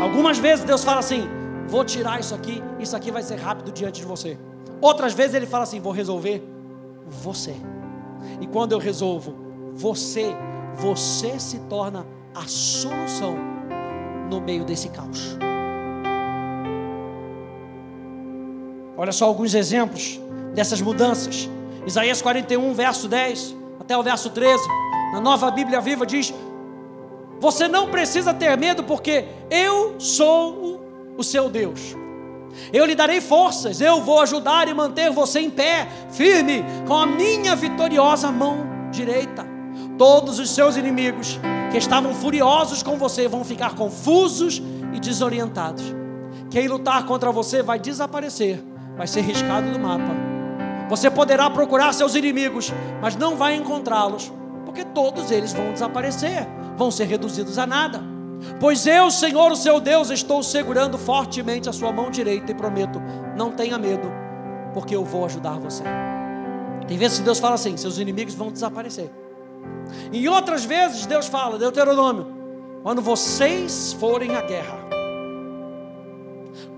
[0.00, 1.28] Algumas vezes Deus fala assim:
[1.66, 4.38] vou tirar isso aqui, isso aqui vai ser rápido diante de você.
[4.80, 6.42] Outras vezes ele fala assim: vou resolver
[7.06, 7.54] você.
[8.40, 9.34] E quando eu resolvo
[9.74, 10.34] você,
[10.74, 13.36] você se torna a solução
[14.28, 15.36] no meio desse caos.
[18.96, 20.20] Olha só alguns exemplos
[20.54, 21.48] dessas mudanças.
[21.86, 24.62] Isaías 41, verso 10 até o verso 13.
[25.12, 26.32] Na nova Bíblia viva diz:
[27.42, 30.80] você não precisa ter medo, porque eu sou
[31.18, 31.96] o seu Deus.
[32.72, 37.04] Eu lhe darei forças, eu vou ajudar e manter você em pé, firme, com a
[37.04, 38.58] minha vitoriosa mão
[38.92, 39.44] direita.
[39.98, 41.40] Todos os seus inimigos
[41.72, 44.62] que estavam furiosos com você vão ficar confusos
[44.94, 45.82] e desorientados.
[46.48, 48.62] Quem lutar contra você vai desaparecer,
[48.96, 50.14] vai ser riscado do mapa.
[50.88, 54.32] Você poderá procurar seus inimigos, mas não vai encontrá-los,
[54.64, 56.46] porque todos eles vão desaparecer,
[56.76, 58.02] vão ser reduzidos a nada.
[58.58, 63.00] Pois eu, Senhor, o seu Deus, estou segurando fortemente a sua mão direita e prometo:
[63.36, 64.10] não tenha medo,
[64.74, 65.84] porque eu vou ajudar você.
[66.88, 69.10] Tem vezes que Deus fala assim: seus inimigos vão desaparecer.
[70.12, 72.26] Em outras vezes, Deus fala, Deuteronômio,
[72.82, 74.78] quando vocês forem à guerra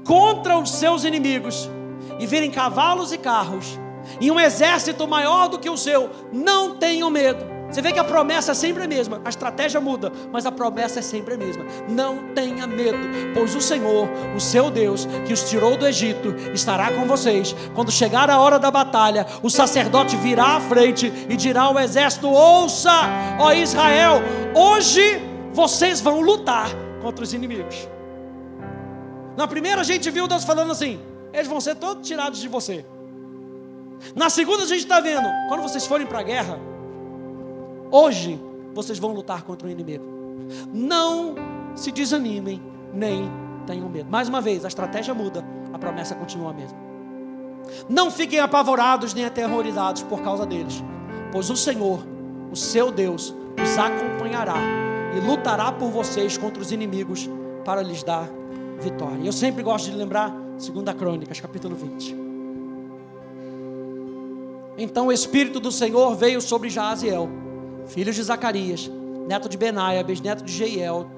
[0.05, 1.69] contra os seus inimigos
[2.19, 3.79] e virem cavalos e carros
[4.21, 7.45] e um exército maior do que o seu, não tenham medo.
[7.75, 11.01] Você vê que a promessa é sempre a mesma, a estratégia muda, mas a promessa
[11.01, 11.65] é sempre a mesma.
[11.89, 12.97] Não tenha medo,
[13.35, 17.53] pois o Senhor, o seu Deus, que os tirou do Egito, estará com vocês.
[17.75, 22.29] Quando chegar a hora da batalha, o sacerdote virá à frente e dirá ao exército:
[22.29, 22.93] Ouça,
[23.41, 24.23] ó Israel,
[24.55, 25.21] hoje
[25.51, 26.69] vocês vão lutar
[27.03, 27.89] contra os inimigos.
[29.37, 31.01] Na primeira a gente viu Deus falando assim:
[31.33, 32.87] eles vão ser todos tirados de você.
[34.15, 36.74] Na segunda a gente está vendo, quando vocês forem para a guerra,
[37.95, 38.41] hoje
[38.75, 40.05] vocês vão lutar contra o inimigo.
[40.73, 41.35] Não
[41.77, 42.61] se desanimem,
[42.93, 43.31] nem
[43.67, 44.11] tenham medo.
[44.11, 46.77] Mais uma vez, a estratégia muda, a promessa continua a mesma.
[47.89, 50.83] Não fiquem apavorados nem aterrorizados por causa deles,
[51.33, 52.05] pois o Senhor,
[52.51, 54.57] o seu Deus, os acompanhará
[55.17, 57.31] e lutará por vocês contra os inimigos
[57.65, 58.29] para lhes dar
[58.81, 59.25] vitória.
[59.25, 62.25] Eu sempre gosto de lembrar 2 Crônicas, capítulo 20.
[64.77, 67.31] Então o Espírito do Senhor veio sobre Jaziel,
[67.87, 68.91] filho de Zacarias,
[69.27, 71.11] neto de Benaia, bisneto de Jeiel,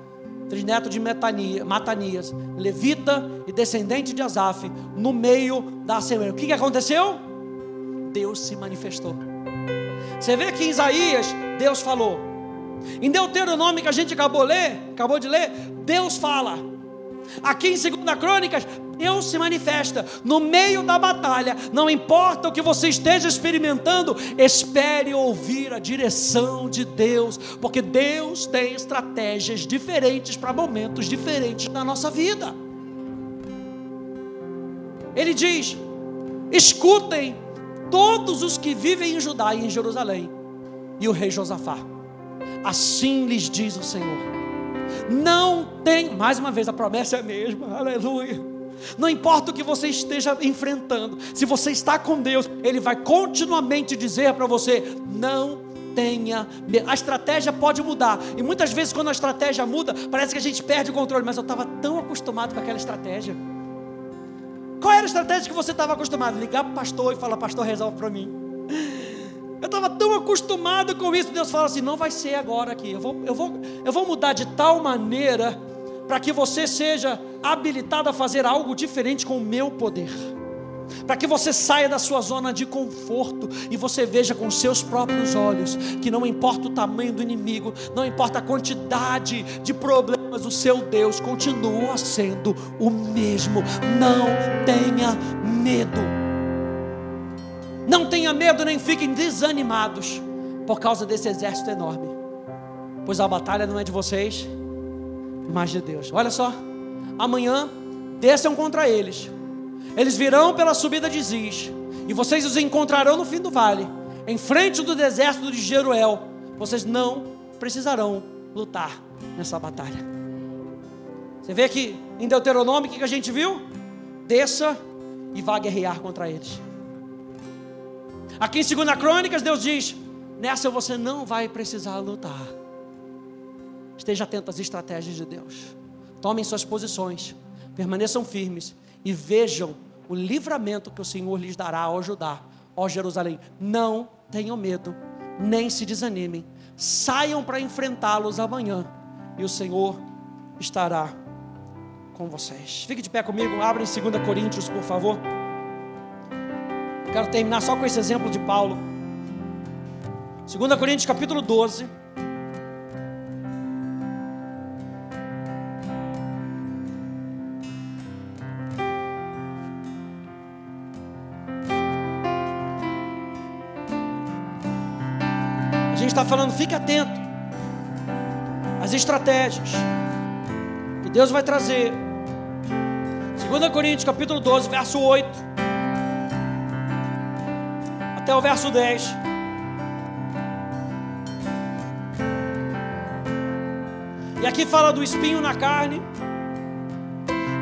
[0.48, 6.32] trisneto de Metania, Matanias, levita e descendente de Asaf, no meio da assembleia.
[6.32, 7.18] O que, aconteceu?
[8.12, 9.14] Deus se manifestou.
[10.18, 11.26] Você vê que em Isaías,
[11.58, 12.18] Deus falou.
[13.00, 15.50] Em Deuteronômio, que a gente acabou, ler, acabou de ler,
[15.84, 16.58] Deus fala.
[17.42, 21.56] Aqui em 2 Crônicas, Deus se manifesta no meio da batalha.
[21.72, 28.46] Não importa o que você esteja experimentando, espere ouvir a direção de Deus, porque Deus
[28.46, 32.54] tem estratégias diferentes para momentos diferentes na nossa vida.
[35.14, 35.76] Ele diz:
[36.50, 37.36] escutem
[37.90, 40.30] todos os que vivem em Judá e em Jerusalém,
[41.00, 41.78] e o rei Josafá.
[42.64, 44.36] Assim lhes diz o Senhor
[45.10, 48.55] não tem, mais uma vez, a promessa é a mesma, aleluia.
[48.98, 53.96] Não importa o que você esteja enfrentando, se você está com Deus, Ele vai continuamente
[53.96, 56.88] dizer para você: não tenha medo.
[56.88, 60.62] A estratégia pode mudar, e muitas vezes, quando a estratégia muda, parece que a gente
[60.62, 63.34] perde o controle, mas eu estava tão acostumado com aquela estratégia.
[64.80, 66.38] Qual era a estratégia que você estava acostumado?
[66.38, 68.30] Ligar para o pastor e falar: Pastor, resolve para mim.
[69.60, 71.32] Eu estava tão acostumado com isso.
[71.32, 72.92] Deus fala assim: não vai ser agora aqui.
[72.92, 75.58] Eu vou, eu vou, eu vou mudar de tal maneira
[76.06, 80.10] para que você seja habilitado a fazer algo diferente com o meu poder.
[81.06, 85.34] Para que você saia da sua zona de conforto e você veja com seus próprios
[85.34, 90.50] olhos que não importa o tamanho do inimigo, não importa a quantidade de problemas, o
[90.50, 93.62] seu Deus continua sendo o mesmo.
[93.98, 94.26] Não
[94.64, 95.12] tenha
[95.44, 96.00] medo.
[97.88, 100.20] Não tenha medo nem fiquem desanimados
[100.66, 102.08] por causa desse exército enorme,
[103.04, 104.48] pois a batalha não é de vocês,
[105.52, 106.10] mas de Deus.
[106.12, 106.52] Olha só,
[107.18, 107.68] amanhã
[108.20, 109.30] desçam contra eles,
[109.96, 111.70] eles virão pela subida de Ziz,
[112.08, 113.86] e vocês os encontrarão no fim do vale,
[114.26, 116.22] em frente do deserto de Jeruel.
[116.58, 117.24] Vocês não
[117.58, 118.22] precisarão
[118.54, 119.00] lutar
[119.36, 120.04] nessa batalha.
[121.42, 123.60] Você vê que em Deuteronômio o que a gente viu?
[124.26, 124.76] Desça
[125.34, 126.60] e vá guerrear contra eles.
[128.40, 129.94] Aqui em 2 Crônicas, Deus diz:
[130.40, 132.55] nessa você não vai precisar lutar.
[133.96, 135.76] Esteja atento às estratégias de Deus.
[136.20, 137.34] Tomem suas posições,
[137.74, 138.74] permaneçam firmes
[139.04, 139.74] e vejam
[140.08, 142.40] o livramento que o Senhor lhes dará ao Judá,
[142.74, 143.38] ó Jerusalém.
[143.60, 144.94] Não tenham medo,
[145.38, 146.44] nem se desanimem.
[146.76, 148.86] Saiam para enfrentá-los amanhã
[149.38, 149.98] e o Senhor
[150.60, 151.14] estará
[152.14, 152.84] com vocês.
[152.84, 155.18] Fique de pé comigo, abra em 2 Coríntios, por favor.
[157.12, 158.76] Quero terminar só com esse exemplo de Paulo.
[160.46, 161.86] 2 Coríntios capítulo 12.
[176.16, 177.20] Está falando, fique atento
[178.82, 179.70] às estratégias
[181.02, 181.92] que Deus vai trazer.
[183.50, 185.28] 2 Coríntios capítulo 12, verso 8
[188.16, 189.14] até o verso 10.
[194.40, 196.00] E aqui fala do espinho na carne.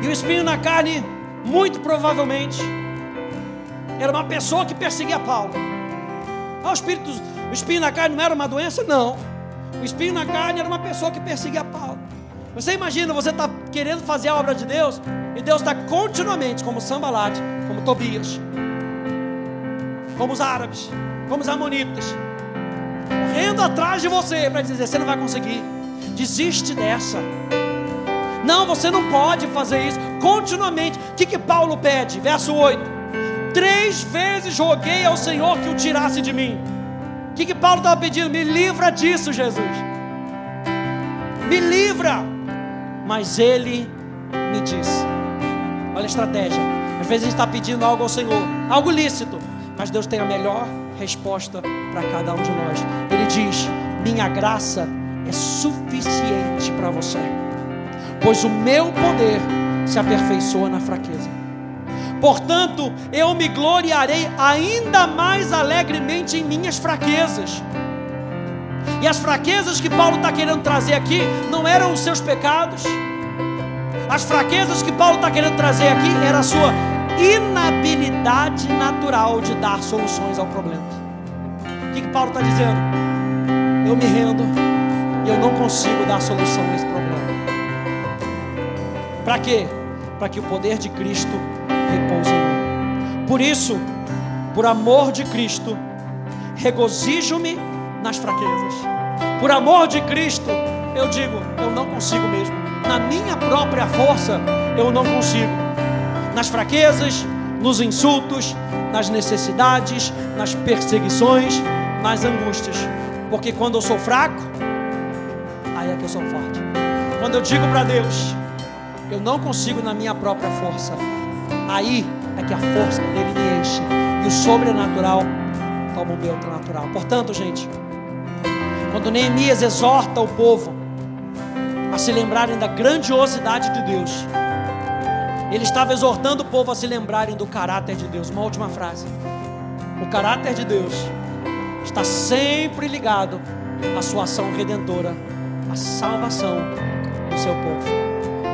[0.01, 1.03] E o espinho na carne,
[1.43, 2.61] muito provavelmente,
[3.99, 5.53] era uma pessoa que perseguia Paulo.
[6.63, 7.11] Ah, o, espírito,
[7.55, 8.83] espinho na carne não era uma doença?
[8.83, 9.17] Não.
[9.81, 11.97] O espinho na carne era uma pessoa que perseguia Paulo.
[12.53, 15.01] Você imagina, você está querendo fazer a obra de Deus,
[15.35, 18.39] e Deus está continuamente, como Sambalate, como Tobias,
[20.17, 20.89] como os árabes,
[21.27, 22.15] como os amonitas,
[23.09, 25.61] correndo atrás de você para dizer: você não vai conseguir,
[26.15, 27.17] desiste dessa.
[28.45, 30.97] Não, você não pode fazer isso continuamente.
[30.97, 32.19] O que, que Paulo pede?
[32.19, 32.79] Verso 8:
[33.53, 36.74] Três vezes roguei ao Senhor que o tirasse de mim.
[37.35, 38.29] O que, que Paulo estava pedindo?
[38.29, 39.67] Me livra disso, Jesus.
[41.49, 42.23] Me livra.
[43.05, 43.89] Mas ele
[44.53, 45.03] me disse:
[45.93, 46.61] Olha a estratégia.
[47.01, 49.37] Às vezes a gente está pedindo algo ao Senhor, algo lícito,
[49.77, 50.65] mas Deus tem a melhor
[50.97, 52.79] resposta para cada um de nós.
[53.11, 53.67] Ele diz:
[54.01, 54.87] Minha graça
[55.27, 57.19] é suficiente para você,
[58.21, 59.41] pois o meu poder
[59.85, 61.34] se aperfeiçoa na fraqueza.
[62.21, 67.61] Portanto, eu me gloriarei ainda mais alegremente em minhas fraquezas.
[69.01, 72.83] E as fraquezas que Paulo está querendo trazer aqui não eram os seus pecados.
[74.09, 76.71] As fraquezas que Paulo está querendo trazer aqui era a sua
[77.19, 80.83] inabilidade natural de dar soluções ao problema.
[81.89, 82.79] O que, que Paulo está dizendo?
[83.87, 84.43] Eu me rendo
[85.25, 87.15] e eu não consigo dar solução a esse problema.
[89.23, 89.67] Para quê?
[90.19, 91.54] Para que o poder de Cristo
[91.85, 93.25] repouse em mim.
[93.27, 93.79] Por isso,
[94.53, 95.77] por amor de Cristo,
[96.55, 97.57] regozijo-me
[98.01, 98.73] nas fraquezas.
[99.39, 100.49] Por amor de Cristo,
[100.95, 102.55] eu digo, eu não consigo mesmo.
[102.87, 104.39] Na minha própria força,
[104.77, 105.51] eu não consigo.
[106.33, 107.25] Nas fraquezas,
[107.61, 108.55] nos insultos,
[108.91, 111.61] nas necessidades, nas perseguições,
[112.01, 112.77] nas angústias.
[113.29, 114.41] Porque quando eu sou fraco,
[115.75, 116.59] aí é que eu sou forte.
[117.19, 118.35] Quando eu digo para Deus,
[119.11, 120.93] eu não consigo na minha própria força,
[121.67, 122.05] Aí
[122.37, 123.81] é que a força dele me enche.
[124.23, 125.21] E o sobrenatural
[125.93, 126.87] toma o meu natural.
[126.93, 127.69] Portanto, gente,
[128.91, 130.73] quando Neemias exorta o povo
[131.93, 134.25] a se lembrarem da grandiosidade de Deus,
[135.51, 138.29] ele estava exortando o povo a se lembrarem do caráter de Deus.
[138.29, 139.05] Uma última frase.
[140.01, 140.93] O caráter de Deus
[141.83, 143.39] está sempre ligado
[143.97, 145.15] à sua ação redentora,
[145.71, 146.57] à salvação
[147.29, 147.87] do seu povo.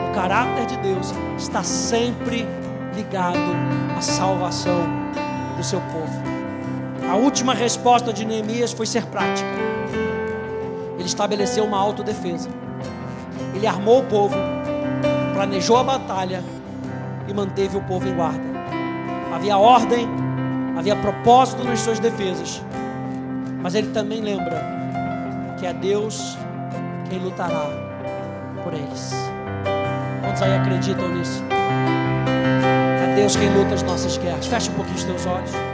[0.09, 2.47] O caráter de Deus está sempre
[3.01, 3.39] ligado
[3.97, 4.83] à salvação
[5.57, 6.21] do seu povo.
[7.09, 9.49] A última resposta de Neemias foi ser prática.
[10.97, 12.49] Ele estabeleceu uma autodefesa.
[13.55, 14.35] Ele armou o povo,
[15.33, 16.43] planejou a batalha
[17.27, 18.51] e manteve o povo em guarda.
[19.33, 20.07] Havia ordem,
[20.77, 22.61] havia propósito nas suas defesas.
[23.61, 24.61] Mas ele também lembra
[25.59, 26.37] que é Deus
[27.09, 27.65] quem lutará
[28.63, 29.11] por eles.
[30.21, 31.43] Quantos aí acreditam nisso?
[33.15, 34.47] Deus quem luta as nossas guerras.
[34.47, 35.70] Fecha um pouquinho os teus olhos.